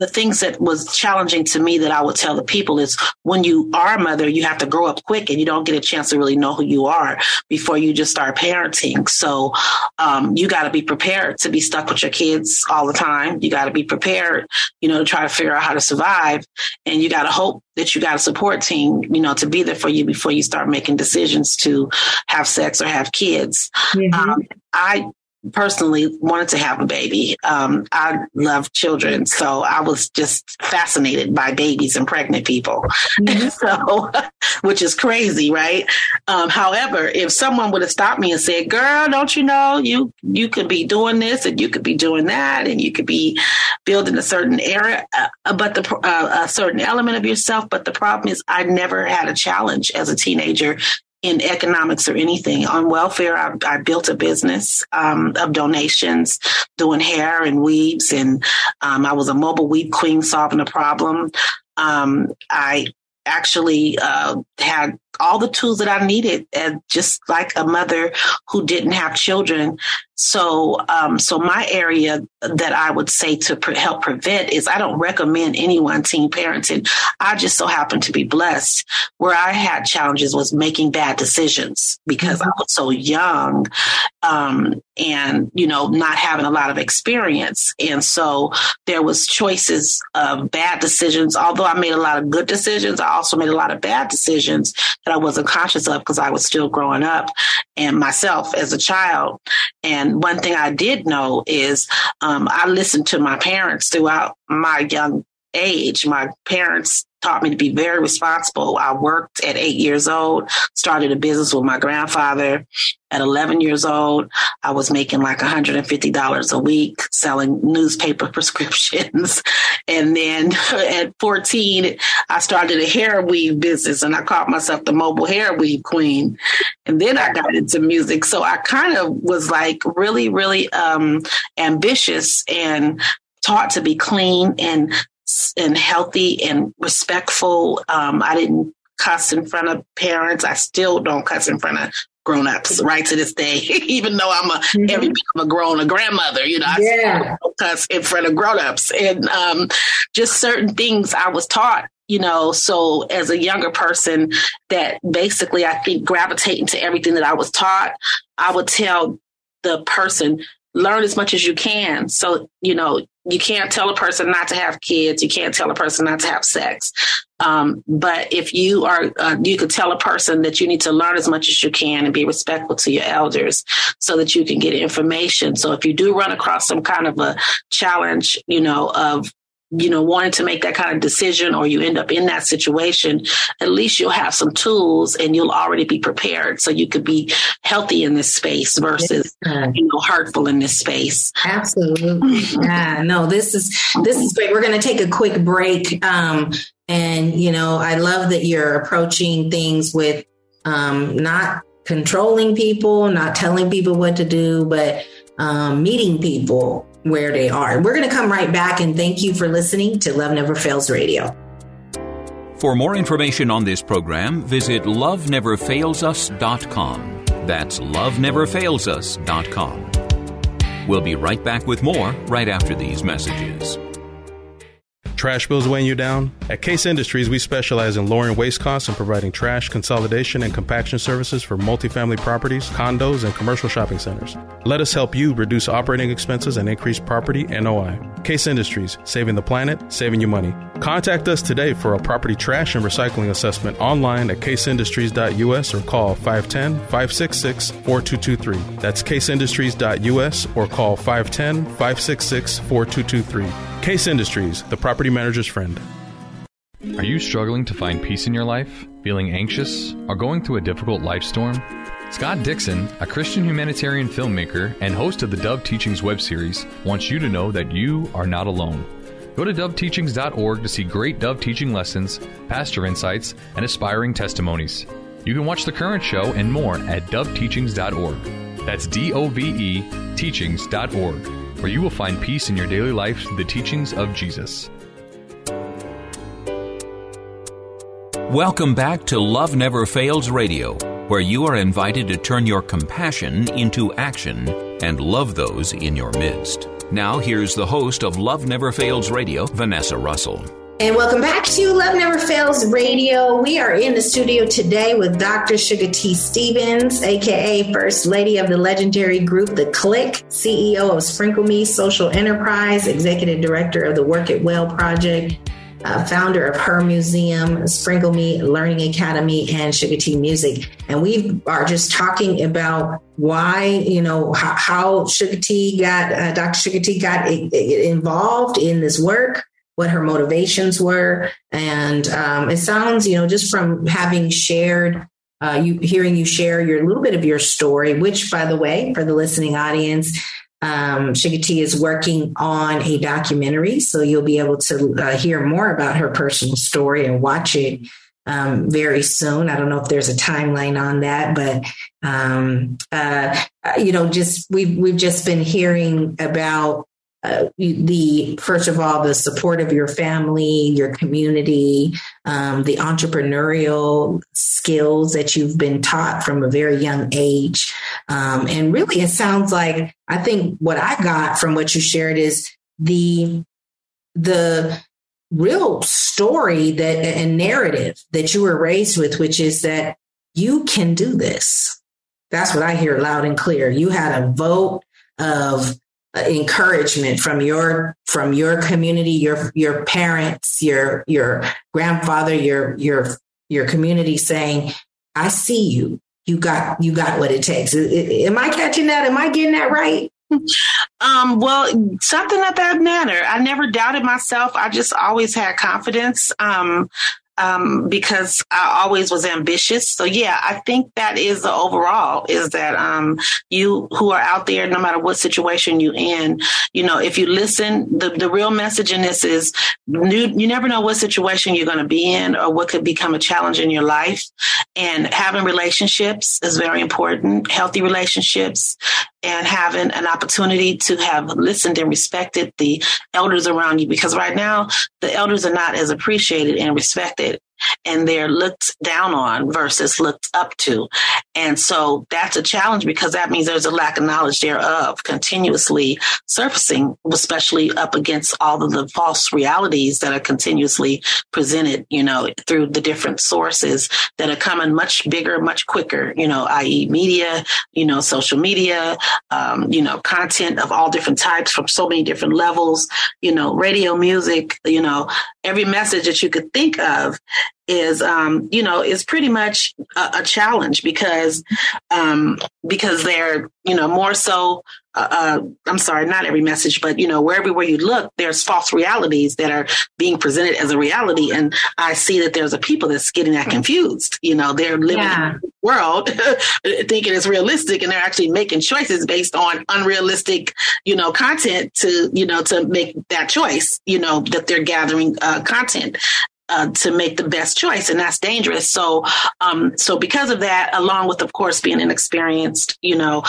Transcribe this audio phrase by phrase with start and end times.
[0.00, 3.44] the things that was challenging to me that I would tell the people is when
[3.44, 5.80] you are a mother, you have to grow up quick and you don't get a
[5.80, 9.08] chance to really know who you are before you just start parenting.
[9.08, 9.52] So
[9.98, 13.42] um, you got to be prepared to be stuck with your kids all the time.
[13.42, 14.46] You got to be prepared,
[14.80, 16.46] you know, to try to figure out how to survive.
[16.86, 19.62] And you got to hope that you got a support team, you know, to be
[19.62, 21.90] there for you before you start making decisions to
[22.26, 23.70] have sex or have kids.
[23.92, 24.14] Mm-hmm.
[24.14, 24.42] Um,
[24.72, 25.10] I
[25.52, 27.36] personally wanted to have a baby.
[27.44, 32.84] Um, I love children, so I was just fascinated by babies and pregnant people.
[33.20, 33.48] Mm-hmm.
[33.48, 34.12] so,
[34.62, 35.88] which is crazy, right?
[36.28, 40.12] Um, however, if someone would have stopped me and said, "Girl, don't you know you
[40.22, 43.40] you could be doing this and you could be doing that and you could be
[43.84, 47.92] building a certain area, uh, but the uh, a certain element of yourself," but the
[47.92, 50.78] problem is, I never had a challenge as a teenager
[51.22, 52.66] in economics or anything.
[52.66, 56.38] On welfare, I, I built a business um, of donations,
[56.76, 58.42] doing hair and weaves, and
[58.80, 61.30] um, I was a mobile weave queen solving a problem.
[61.76, 62.88] Um, I
[63.26, 68.12] actually uh, had all the tools that I needed, and just like a mother
[68.48, 69.78] who didn't have children.
[70.22, 74.76] So, um, so my area that I would say to pre- help prevent is I
[74.76, 76.86] don't recommend anyone teen parenting.
[77.18, 78.86] I just so happened to be blessed.
[79.16, 82.50] Where I had challenges was making bad decisions because mm-hmm.
[82.50, 83.66] I was so young,
[84.22, 88.52] um, and you know not having a lot of experience, and so
[88.86, 91.34] there was choices of bad decisions.
[91.34, 94.08] Although I made a lot of good decisions, I also made a lot of bad
[94.08, 94.74] decisions
[95.10, 97.30] that I wasn't conscious of because I was still growing up
[97.76, 99.40] and myself as a child.
[99.82, 101.88] And one thing I did know is
[102.20, 106.06] um, I listened to my parents throughout my young age.
[106.06, 108.78] My parents taught me to be very responsible.
[108.78, 112.66] I worked at eight years old, started a business with my grandfather.
[113.10, 114.30] At 11 years old,
[114.62, 119.42] I was making like $150 a week selling newspaper prescriptions.
[119.88, 121.96] and then at 14,
[122.28, 126.38] I started a hair weave business and I called myself the mobile hair weave queen.
[126.86, 128.24] And then I got into music.
[128.24, 131.22] So I kind of was like really, really um,
[131.58, 133.00] ambitious and
[133.44, 134.92] taught to be clean and
[135.56, 137.82] and healthy and respectful.
[137.88, 140.44] Um, I didn't cuss in front of parents.
[140.44, 141.94] I still don't cuss in front of
[142.24, 143.56] grown-ups right to this day
[143.86, 144.90] even though i'm a mm-hmm.
[144.90, 147.36] every bit of a grown a grandmother you know i yeah.
[147.36, 149.68] still cuss in front of grown-ups and um,
[150.12, 154.30] just certain things i was taught you know so as a younger person
[154.68, 157.94] that basically i think gravitating to everything that i was taught
[158.36, 159.18] i would tell
[159.62, 160.40] the person
[160.74, 162.08] learn as much as you can.
[162.08, 165.22] So, you know, you can't tell a person not to have kids.
[165.22, 166.92] You can't tell a person not to have sex.
[167.38, 170.92] Um, but if you are, uh, you could tell a person that you need to
[170.92, 173.64] learn as much as you can and be respectful to your elders
[173.98, 175.56] so that you can get information.
[175.56, 177.36] So if you do run across some kind of a
[177.70, 179.32] challenge, you know, of
[179.70, 182.44] you know, wanting to make that kind of decision or you end up in that
[182.44, 183.24] situation,
[183.60, 187.32] at least you'll have some tools and you'll already be prepared so you could be
[187.62, 191.32] healthy in this space versus, you know, hurtful in this space.
[191.44, 192.40] Absolutely.
[192.62, 193.68] yeah, no, this is,
[194.02, 194.50] this is great.
[194.52, 196.04] We're going to take a quick break.
[196.04, 196.52] Um,
[196.88, 200.24] and, you know, I love that you're approaching things with
[200.64, 205.06] um, not controlling people, not telling people what to do, but
[205.38, 207.80] um, meeting people where they are.
[207.80, 210.90] We're going to come right back and thank you for listening to Love Never Fails
[210.90, 211.34] Radio.
[212.58, 217.24] For more information on this program, visit loveneverfailsus.com.
[217.46, 219.86] That's loveneverfailsus.com.
[220.86, 223.78] We'll be right back with more right after these messages.
[225.20, 226.32] Trash bills weighing you down?
[226.48, 230.98] At Case Industries, we specialize in lowering waste costs and providing trash consolidation and compaction
[230.98, 234.34] services for multifamily properties, condos, and commercial shopping centers.
[234.64, 237.98] Let us help you reduce operating expenses and increase property NOI.
[238.30, 240.54] Case Industries, saving the planet, saving you money.
[240.78, 246.14] Contact us today for a property trash and recycling assessment online at caseindustries.us or call
[246.14, 248.76] 510 566 4223.
[248.76, 253.82] That's caseindustries.us or call 510 566 4223.
[253.82, 255.80] Case Industries, the property manager's friend.
[256.98, 258.86] Are you struggling to find peace in your life?
[259.02, 259.92] Feeling anxious?
[260.06, 261.60] Or going through a difficult life storm?
[262.10, 267.08] Scott Dixon, a Christian humanitarian filmmaker and host of the Dove Teachings web series, wants
[267.08, 268.84] you to know that you are not alone.
[269.36, 274.86] Go to doveteachings.org to see great Dove teaching lessons, pastor insights, and aspiring testimonies.
[275.24, 278.66] You can watch the current show and more at doveteachings.org.
[278.66, 283.20] That's D O V E teachings.org where you will find peace in your daily life
[283.22, 284.68] through the teachings of Jesus.
[288.30, 290.89] Welcome back to Love Never Fails Radio.
[291.10, 294.48] Where you are invited to turn your compassion into action
[294.80, 296.68] and love those in your midst.
[296.92, 300.44] Now, here's the host of Love Never Fails Radio, Vanessa Russell.
[300.78, 303.42] And welcome back to Love Never Fails Radio.
[303.42, 305.58] We are in the studio today with Dr.
[305.58, 306.14] Sugar T.
[306.14, 312.08] Stevens, aka First Lady of the legendary group The Click, CEO of Sprinkle Me Social
[312.10, 315.50] Enterprise, Executive Director of the Work It Well Project,
[315.84, 320.70] uh, founder of Her Museum, Sprinkle Me Learning Academy, and Sugar T Music.
[320.88, 326.32] And we are just talking about why, you know, how, how Sugar T got, uh,
[326.32, 326.58] Dr.
[326.58, 329.44] Sugar T got involved in this work
[329.80, 331.30] what her motivations were.
[331.50, 335.06] And um, it sounds, you know, just from having shared,
[335.40, 338.92] uh, you hearing you share your little bit of your story, which, by the way,
[338.92, 340.20] for the listening audience,
[340.62, 345.70] um, T is working on a documentary, so you'll be able to uh, hear more
[345.70, 347.80] about her personal story and watch it
[348.26, 349.48] um, very soon.
[349.48, 351.64] I don't know if there's a timeline on that, but
[352.02, 353.42] um, uh,
[353.78, 356.86] you know, just we've we've just been hearing about
[357.22, 361.92] uh, the first of all the support of your family your community
[362.24, 367.74] um, the entrepreneurial skills that you've been taught from a very young age.
[368.08, 372.18] Um, and really it sounds like i think what i got from what you shared
[372.18, 373.44] is the
[374.14, 374.80] the
[375.30, 379.96] real story that and narrative that you were raised with which is that
[380.34, 381.80] you can do this.
[382.30, 383.70] That's what i hear loud and clear.
[383.70, 384.82] You had a vote
[385.18, 385.78] of
[386.16, 393.06] encouragement from your from your community your your parents your your grandfather your your
[393.48, 394.72] your community saying
[395.14, 399.16] i see you you got you got what it takes am i catching that am
[399.16, 400.10] i getting that right
[401.00, 401.66] um, well,
[402.00, 403.20] something of that manner.
[403.26, 404.52] I never doubted myself.
[404.54, 406.32] I just always had confidence.
[406.38, 406.88] Um,
[407.40, 409.88] um, because I always was ambitious.
[409.88, 413.18] So yeah, I think that is the overall is that um,
[413.48, 416.40] you who are out there, no matter what situation you in,
[416.72, 419.52] you know, if you listen, the, the real message in this is
[419.86, 423.14] you, you never know what situation you're going to be in or what could become
[423.14, 424.24] a challenge in your life.
[424.76, 428.76] And having relationships is very important, healthy relationships
[429.22, 434.34] and having an opportunity to have listened and respected the elders around you because right
[434.34, 434.68] now
[435.00, 437.40] the elders are not as appreciated and respected
[437.84, 440.88] and they're looked down on versus looked up to.
[441.34, 445.98] And so that's a challenge because that means there's a lack of knowledge thereof continuously
[446.26, 452.28] surfacing, especially up against all of the false realities that are continuously presented, you know,
[452.46, 456.88] through the different sources that are coming much bigger, much quicker, you know, i.e.
[456.88, 458.96] media, you know, social media,
[459.30, 462.88] um, you know, content of all different types from so many different levels,
[463.22, 465.08] you know, radio music, you know,
[465.44, 467.18] every message that you could think of
[467.66, 471.42] is um, you know is pretty much a, a challenge because
[471.90, 474.62] um, because they're you know more so
[474.94, 478.42] uh, uh, I'm sorry, not every message, but you know, wherever where you look, there's
[478.42, 479.66] false realities that are
[479.98, 483.50] being presented as a reality, and I see that there's a people that's getting that
[483.50, 484.18] confused.
[484.22, 485.34] You know, they're living yeah.
[485.34, 486.08] in the world
[486.64, 492.10] thinking it's realistic, and they're actually making choices based on unrealistic, you know, content to
[492.12, 493.80] you know to make that choice.
[493.86, 495.98] You know, that they're gathering uh, content
[496.50, 498.68] uh, to make the best choice, and that's dangerous.
[498.68, 499.04] So,
[499.40, 503.22] um, so because of that, along with of course being inexperienced, you know,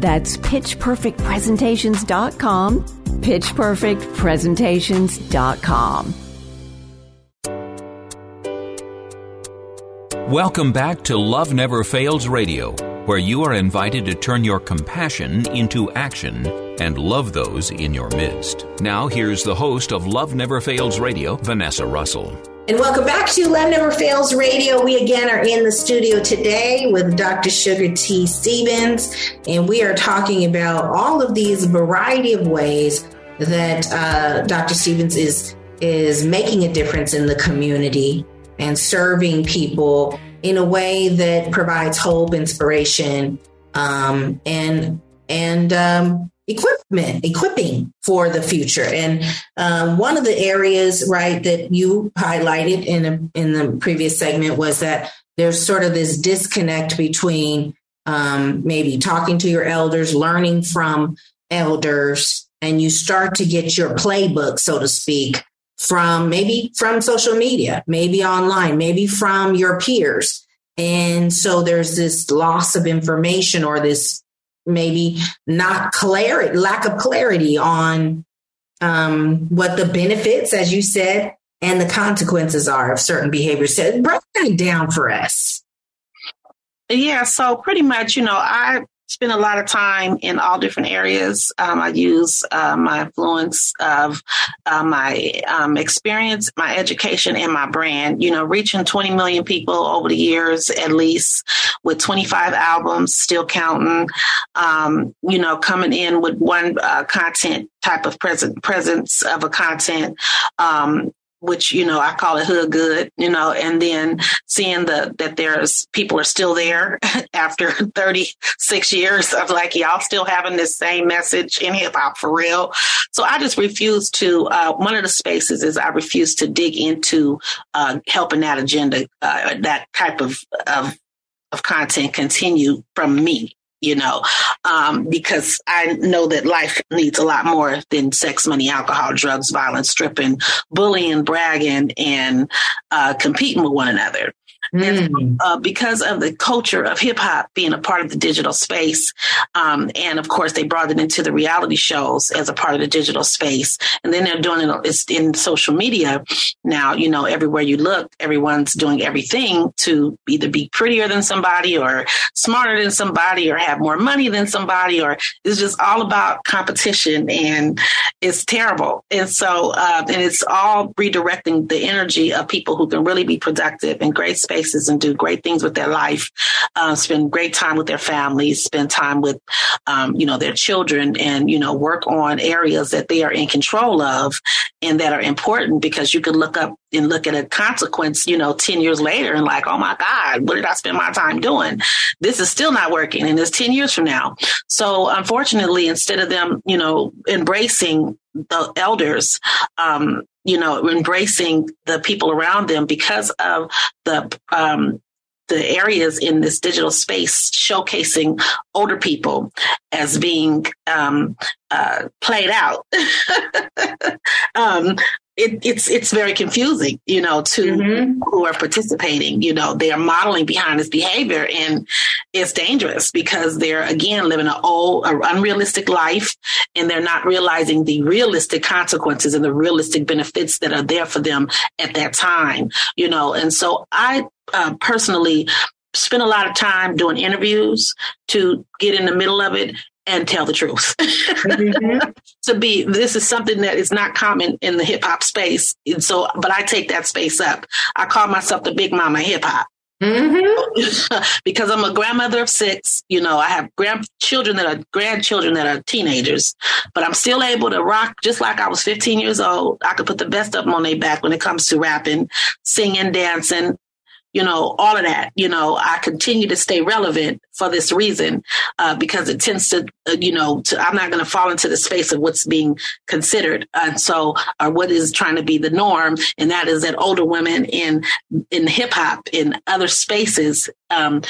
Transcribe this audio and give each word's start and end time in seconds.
That's 0.00 0.36
pitchperfectpresentations.com, 0.36 2.84
pitchperfectpresentations.com. 3.20 6.14
Welcome 10.30 10.72
back 10.72 11.02
to 11.04 11.16
Love 11.16 11.54
Never 11.54 11.82
Fails 11.82 12.28
Radio, 12.28 12.72
where 13.06 13.16
you 13.16 13.44
are 13.44 13.54
invited 13.54 14.04
to 14.04 14.14
turn 14.14 14.44
your 14.44 14.60
compassion 14.60 15.48
into 15.56 15.90
action 15.92 16.46
and 16.80 16.98
love 16.98 17.32
those 17.32 17.70
in 17.70 17.94
your 17.94 18.10
midst. 18.10 18.66
Now, 18.80 19.08
here's 19.08 19.42
the 19.42 19.54
host 19.54 19.90
of 19.90 20.06
Love 20.06 20.34
Never 20.34 20.60
Fails 20.60 21.00
Radio, 21.00 21.36
Vanessa 21.36 21.86
Russell. 21.86 22.57
And 22.68 22.78
welcome 22.78 23.06
back 23.06 23.30
to 23.30 23.48
Love 23.48 23.70
Never 23.70 23.90
Fails 23.90 24.34
Radio. 24.34 24.84
We 24.84 25.02
again 25.02 25.30
are 25.30 25.42
in 25.42 25.64
the 25.64 25.72
studio 25.72 26.22
today 26.22 26.90
with 26.92 27.16
Dr. 27.16 27.48
Sugar 27.48 27.94
T. 27.94 28.26
Stevens, 28.26 29.16
and 29.46 29.66
we 29.66 29.82
are 29.82 29.94
talking 29.94 30.44
about 30.44 30.84
all 30.84 31.22
of 31.22 31.34
these 31.34 31.64
variety 31.64 32.34
of 32.34 32.46
ways 32.46 33.08
that 33.38 33.90
uh, 33.90 34.42
Dr. 34.42 34.74
Stevens 34.74 35.16
is 35.16 35.56
is 35.80 36.26
making 36.26 36.64
a 36.64 36.70
difference 36.70 37.14
in 37.14 37.24
the 37.24 37.36
community 37.36 38.26
and 38.58 38.78
serving 38.78 39.44
people 39.44 40.20
in 40.42 40.58
a 40.58 40.64
way 40.64 41.08
that 41.08 41.50
provides 41.50 41.96
hope, 41.96 42.34
inspiration, 42.34 43.38
um, 43.72 44.42
and 44.44 45.00
and 45.30 45.72
um, 45.72 46.30
equipment, 46.48 47.24
equipping 47.24 47.92
for 48.02 48.28
the 48.28 48.42
future. 48.42 48.84
And 48.84 49.24
um, 49.56 49.98
one 49.98 50.16
of 50.16 50.24
the 50.24 50.36
areas, 50.36 51.06
right, 51.08 51.42
that 51.44 51.72
you 51.72 52.10
highlighted 52.18 52.84
in 52.86 53.04
a, 53.04 53.38
in 53.38 53.52
the 53.52 53.76
previous 53.78 54.18
segment 54.18 54.56
was 54.56 54.80
that 54.80 55.12
there's 55.36 55.64
sort 55.64 55.84
of 55.84 55.94
this 55.94 56.18
disconnect 56.18 56.96
between 56.96 57.74
um, 58.06 58.64
maybe 58.64 58.98
talking 58.98 59.38
to 59.38 59.48
your 59.48 59.64
elders, 59.64 60.14
learning 60.14 60.62
from 60.62 61.16
elders, 61.50 62.48
and 62.60 62.80
you 62.82 62.90
start 62.90 63.34
to 63.36 63.44
get 63.44 63.76
your 63.76 63.90
playbook, 63.90 64.58
so 64.58 64.78
to 64.78 64.88
speak, 64.88 65.44
from 65.76 66.28
maybe 66.28 66.72
from 66.76 67.00
social 67.00 67.34
media, 67.34 67.84
maybe 67.86 68.24
online, 68.24 68.78
maybe 68.78 69.06
from 69.06 69.54
your 69.54 69.78
peers. 69.78 70.46
And 70.76 71.32
so 71.32 71.62
there's 71.62 71.96
this 71.96 72.30
loss 72.30 72.74
of 72.74 72.86
information 72.86 73.64
or 73.64 73.80
this 73.80 74.22
maybe 74.68 75.18
not 75.46 75.92
clarity, 75.92 76.56
lack 76.56 76.84
of 76.84 76.98
clarity 76.98 77.56
on 77.56 78.24
um, 78.80 79.48
what 79.48 79.76
the 79.76 79.86
benefits, 79.86 80.52
as 80.52 80.72
you 80.72 80.82
said, 80.82 81.34
and 81.60 81.80
the 81.80 81.88
consequences 81.88 82.68
are 82.68 82.92
of 82.92 83.00
certain 83.00 83.30
behaviors. 83.30 83.74
So 83.74 84.00
break 84.00 84.20
that 84.34 84.56
down 84.56 84.90
for 84.90 85.10
us. 85.10 85.64
Yeah, 86.88 87.24
so 87.24 87.56
pretty 87.56 87.82
much, 87.82 88.16
you 88.16 88.22
know, 88.22 88.36
I 88.36 88.84
spend 89.08 89.32
a 89.32 89.36
lot 89.36 89.58
of 89.58 89.66
time 89.66 90.18
in 90.20 90.38
all 90.38 90.58
different 90.58 90.90
areas. 90.90 91.50
Um, 91.58 91.80
I 91.80 91.88
use 91.88 92.44
uh, 92.50 92.76
my 92.76 93.02
influence 93.02 93.72
of 93.80 94.22
uh, 94.66 94.84
my 94.84 95.32
um, 95.48 95.76
experience, 95.76 96.50
my 96.56 96.76
education, 96.76 97.34
and 97.34 97.52
my 97.52 97.68
brand. 97.68 98.22
You 98.22 98.30
know, 98.30 98.44
reaching 98.44 98.84
20 98.84 99.14
million 99.14 99.44
people 99.44 99.74
over 99.74 100.08
the 100.08 100.16
years, 100.16 100.70
at 100.70 100.92
least 100.92 101.48
with 101.82 101.98
25 101.98 102.52
albums, 102.52 103.14
still 103.14 103.46
counting. 103.46 104.08
Um, 104.54 105.14
you 105.22 105.38
know, 105.38 105.56
coming 105.56 105.92
in 105.92 106.20
with 106.20 106.36
one 106.38 106.78
uh, 106.78 107.04
content 107.04 107.70
type 107.82 108.06
of 108.06 108.18
present 108.18 108.62
presence 108.62 109.22
of 109.22 109.42
a 109.42 109.48
content 109.48 110.18
um, 110.58 111.12
which 111.40 111.72
you 111.72 111.84
know 111.84 112.00
I 112.00 112.14
call 112.14 112.36
it 112.36 112.46
hood 112.46 112.70
good, 112.70 113.10
you 113.16 113.30
know, 113.30 113.52
and 113.52 113.80
then 113.80 114.20
seeing 114.46 114.86
the 114.86 115.14
that 115.18 115.36
there's 115.36 115.86
people 115.92 116.18
are 116.18 116.24
still 116.24 116.54
there 116.54 116.98
after 117.34 117.70
36 117.94 118.92
years 118.92 119.32
of 119.32 119.50
like 119.50 119.74
y'all 119.74 120.00
still 120.00 120.24
having 120.24 120.56
this 120.56 120.76
same 120.76 121.06
message 121.06 121.58
in 121.60 121.74
hip 121.74 121.94
hop 121.94 122.18
for 122.18 122.34
real. 122.34 122.72
So 123.12 123.24
I 123.24 123.38
just 123.38 123.58
refuse 123.58 124.10
to. 124.12 124.46
Uh, 124.46 124.74
one 124.74 124.94
of 124.94 125.02
the 125.02 125.08
spaces 125.08 125.62
is 125.62 125.76
I 125.76 125.88
refuse 125.88 126.34
to 126.36 126.48
dig 126.48 126.76
into 126.76 127.38
uh, 127.74 127.98
helping 128.08 128.40
that 128.40 128.58
agenda, 128.58 129.06
uh, 129.22 129.54
that 129.60 129.86
type 129.92 130.20
of 130.20 130.40
of 130.66 130.96
of 131.52 131.62
content 131.62 132.12
continue 132.12 132.82
from 132.94 133.22
me 133.22 133.56
you 133.80 133.94
know, 133.94 134.22
um, 134.64 135.08
because 135.08 135.60
I 135.66 135.94
know 135.94 136.26
that 136.28 136.46
life 136.46 136.80
needs 136.90 137.18
a 137.18 137.24
lot 137.24 137.44
more 137.46 137.78
than 137.90 138.12
sex, 138.12 138.46
money, 138.46 138.68
alcohol, 138.68 139.12
drugs, 139.14 139.50
violence, 139.50 139.90
stripping, 139.90 140.40
bullying, 140.70 141.24
bragging, 141.24 141.92
and 141.96 142.50
uh, 142.90 143.14
competing 143.14 143.62
with 143.62 143.72
one 143.72 143.88
another. 143.88 144.32
Mm. 144.74 145.36
Uh, 145.40 145.58
because 145.58 146.02
of 146.02 146.20
the 146.20 146.32
culture 146.34 146.82
of 146.82 146.98
hip 146.98 147.18
hop 147.18 147.52
being 147.54 147.72
a 147.72 147.78
part 147.78 148.02
of 148.02 148.10
the 148.10 148.16
digital 148.16 148.52
space, 148.52 149.14
um, 149.54 149.90
and 149.94 150.18
of 150.18 150.28
course 150.28 150.52
they 150.52 150.64
brought 150.64 150.90
it 150.90 151.00
into 151.00 151.22
the 151.22 151.32
reality 151.32 151.76
shows 151.76 152.30
as 152.30 152.48
a 152.48 152.52
part 152.52 152.74
of 152.74 152.80
the 152.80 152.86
digital 152.86 153.24
space, 153.24 153.78
and 154.04 154.12
then 154.12 154.24
they're 154.24 154.40
doing 154.40 154.68
it 154.68 155.10
in 155.10 155.32
social 155.32 155.74
media 155.74 156.22
now. 156.64 156.92
You 156.92 157.08
know, 157.08 157.24
everywhere 157.24 157.62
you 157.62 157.78
look, 157.78 158.12
everyone's 158.20 158.74
doing 158.74 159.02
everything 159.02 159.72
to 159.78 160.18
either 160.28 160.50
be 160.50 160.68
prettier 160.70 161.08
than 161.08 161.22
somebody, 161.22 161.78
or 161.78 162.04
smarter 162.34 162.80
than 162.80 162.90
somebody, 162.90 163.50
or 163.50 163.56
have 163.56 163.80
more 163.80 163.96
money 163.96 164.28
than 164.28 164.46
somebody, 164.46 165.00
or 165.00 165.16
it's 165.44 165.58
just 165.58 165.80
all 165.80 166.02
about 166.02 166.44
competition, 166.44 167.30
and 167.30 167.80
it's 168.20 168.44
terrible. 168.44 169.04
And 169.10 169.30
so, 169.30 169.72
uh, 169.74 170.04
and 170.08 170.20
it's 170.20 170.42
all 170.42 170.92
redirecting 170.94 171.68
the 171.68 171.88
energy 171.88 172.34
of 172.34 172.48
people 172.48 172.76
who 172.76 172.86
can 172.86 173.04
really 173.04 173.24
be 173.24 173.38
productive 173.38 174.02
in 174.02 174.10
great 174.10 174.38
space 174.38 174.57
and 174.88 175.00
do 175.00 175.14
great 175.14 175.42
things 175.42 175.62
with 175.62 175.74
their 175.74 175.88
life, 175.88 176.30
uh, 176.76 176.94
spend 176.94 177.30
great 177.30 177.54
time 177.54 177.76
with 177.76 177.86
their 177.86 177.98
families, 177.98 178.64
spend 178.64 178.90
time 178.90 179.20
with, 179.20 179.40
um, 179.86 180.14
you 180.16 180.26
know, 180.26 180.38
their 180.38 180.52
children 180.52 181.16
and, 181.18 181.50
you 181.50 181.58
know, 181.58 181.72
work 181.74 182.06
on 182.06 182.40
areas 182.40 182.90
that 182.90 183.08
they 183.08 183.22
are 183.22 183.32
in 183.32 183.46
control 183.48 184.02
of 184.02 184.40
and 184.82 185.00
that 185.00 185.12
are 185.12 185.20
important 185.20 185.82
because 185.82 186.14
you 186.14 186.20
could 186.20 186.36
look 186.36 186.56
up 186.56 186.74
and 186.92 187.08
look 187.08 187.26
at 187.26 187.34
a 187.34 187.44
consequence, 187.44 188.26
you 188.26 188.36
know, 188.36 188.54
10 188.54 188.80
years 188.80 189.00
later 189.00 189.34
and 189.34 189.44
like, 189.44 189.66
oh 189.66 189.78
my 189.78 189.96
God, 189.98 190.48
what 190.48 190.54
did 190.54 190.64
I 190.64 190.74
spend 190.74 190.96
my 190.96 191.10
time 191.12 191.40
doing? 191.40 191.80
This 192.20 192.40
is 192.40 192.48
still 192.50 192.72
not 192.72 192.90
working 192.90 193.26
and 193.26 193.38
it's 193.38 193.50
10 193.50 193.72
years 193.72 193.92
from 193.92 194.04
now. 194.04 194.36
So 194.68 195.08
unfortunately, 195.08 195.88
instead 195.88 196.18
of 196.18 196.28
them, 196.28 196.62
you 196.64 196.78
know, 196.78 197.12
embracing 197.28 198.18
the 198.48 198.72
elders, 198.76 199.40
um, 199.76 200.22
you 200.44 200.58
know, 200.58 200.88
embracing 200.88 201.68
the 201.86 202.00
people 202.00 202.30
around 202.30 202.68
them 202.68 202.86
because 202.86 203.30
of 203.38 203.70
the 204.04 204.38
um, 204.50 205.00
the 205.48 205.66
areas 205.66 206.18
in 206.18 206.40
this 206.40 206.60
digital 206.60 206.90
space 206.90 207.50
showcasing 207.50 208.40
older 208.74 208.98
people 208.98 209.50
as 209.92 210.18
being 210.18 210.66
um, 210.86 211.36
uh, 211.70 212.08
played 212.20 212.50
out. 212.50 212.86
um, 214.54 214.96
it, 215.38 215.64
it's 215.64 215.88
it's 215.88 216.12
very 216.12 216.34
confusing, 216.34 217.00
you 217.06 217.22
know, 217.22 217.42
to 217.42 217.62
mm-hmm. 217.62 218.20
who 218.24 218.44
are 218.44 218.52
participating. 218.52 219.40
You 219.40 219.54
know, 219.54 219.72
they 219.72 219.92
are 219.92 219.98
modeling 219.98 220.46
behind 220.46 220.80
this 220.80 220.88
behavior, 220.88 221.46
and 221.54 221.86
it's 222.32 222.52
dangerous 222.52 223.12
because 223.12 223.58
they're 223.58 223.84
again 223.84 224.28
living 224.28 224.48
an 224.48 224.60
old, 224.64 225.06
unrealistic 225.06 225.88
life, 225.88 226.34
and 226.74 226.90
they're 226.90 227.00
not 227.00 227.24
realizing 227.24 227.84
the 227.84 228.02
realistic 228.02 228.64
consequences 228.64 229.32
and 229.32 229.44
the 229.44 229.54
realistic 229.54 230.08
benefits 230.08 230.58
that 230.58 230.72
are 230.72 230.82
there 230.82 231.06
for 231.06 231.20
them 231.20 231.48
at 231.78 231.94
that 231.94 232.14
time. 232.14 232.70
You 232.96 233.08
know, 233.08 233.32
and 233.32 233.54
so 233.54 233.86
I 233.92 234.26
uh, 234.52 234.74
personally 234.80 235.48
spend 235.98 236.22
a 236.22 236.26
lot 236.26 236.46
of 236.46 236.54
time 236.54 236.96
doing 236.96 237.18
interviews 237.18 237.94
to 238.28 238.64
get 238.78 238.98
in 238.98 239.06
the 239.06 239.14
middle 239.14 239.40
of 239.40 239.54
it 239.54 239.76
and 240.06 240.26
tell 240.26 240.46
the 240.46 240.52
truth. 240.52 240.94
mm-hmm. 240.98 242.10
to 242.42 242.58
be, 242.58 242.82
this 242.84 243.14
is 243.14 243.28
something 243.28 243.60
that 243.60 243.76
is 243.76 243.92
not 243.92 244.14
common 244.14 244.56
in 244.62 244.78
the 244.78 244.84
hip 244.84 245.04
hop 245.04 245.22
space. 245.22 245.74
And 245.86 246.02
so, 246.02 246.28
but 246.36 246.50
I 246.50 246.62
take 246.62 246.88
that 246.88 247.06
space 247.06 247.40
up. 247.40 247.66
I 247.94 248.06
call 248.06 248.26
myself 248.26 248.64
the 248.64 248.72
big 248.72 248.92
mama 248.92 249.20
hip 249.20 249.44
hop. 249.44 249.68
Mm-hmm. 250.02 251.40
because 251.44 251.70
I'm 251.70 251.84
a 251.84 251.92
grandmother 251.92 252.40
of 252.40 252.48
six, 252.48 253.02
you 253.08 253.20
know, 253.20 253.38
I 253.38 253.48
have 253.48 253.74
grandchildren 253.76 254.56
that 254.56 254.66
are 254.66 254.84
grandchildren 254.92 255.54
that 255.54 255.66
are 255.66 255.82
teenagers, 255.82 256.54
but 256.94 257.04
I'm 257.04 257.14
still 257.14 257.42
able 257.42 257.70
to 257.70 257.82
rock 257.82 258.14
just 258.22 258.40
like 258.40 258.60
I 258.60 258.68
was 258.68 258.82
15 258.82 259.18
years 259.18 259.40
old. 259.40 259.82
I 259.84 259.94
could 259.94 260.06
put 260.06 260.18
the 260.18 260.28
best 260.28 260.54
of 260.54 260.64
them 260.64 260.74
on 260.74 260.84
their 260.84 260.96
back 260.96 261.22
when 261.22 261.32
it 261.32 261.40
comes 261.40 261.66
to 261.66 261.80
rapping, 261.80 262.30
singing, 262.62 263.10
dancing, 263.10 263.76
you 264.32 264.42
know, 264.42 264.74
all 264.78 264.96
of 264.96 265.04
that. 265.04 265.32
You 265.34 265.48
know, 265.48 265.76
I 265.76 265.98
continue 265.98 266.46
to 266.48 266.56
stay 266.56 266.80
relevant 266.80 267.42
for 267.52 267.68
this 267.68 267.92
reason 267.92 268.42
uh, 268.78 268.94
because 268.96 269.28
it 269.28 269.40
tends 269.40 269.68
to, 269.70 269.86
uh, 270.08 270.16
you 270.20 270.32
know, 270.32 270.60
to, 270.62 270.80
I'm 270.80 270.94
not 270.94 271.10
going 271.10 271.24
to 271.24 271.30
fall 271.30 271.50
into 271.50 271.68
the 271.68 271.76
space 271.76 272.12
of 272.12 272.20
what's 272.20 272.46
being 272.46 272.78
considered, 273.06 273.66
and 273.74 274.00
so 274.00 274.34
or 274.60 274.70
what 274.70 274.90
is 274.90 275.12
trying 275.12 275.36
to 275.36 275.42
be 275.42 275.58
the 275.58 275.70
norm, 275.70 276.16
and 276.36 276.50
that 276.50 276.68
is 276.68 276.82
that 276.82 276.98
older 276.98 277.24
women 277.24 277.64
in 277.66 278.04
in 278.50 278.66
hip 278.66 278.92
hop 278.92 279.28
in 279.32 279.54
other 279.66 279.88
spaces 279.88 280.70
um, 280.90 281.22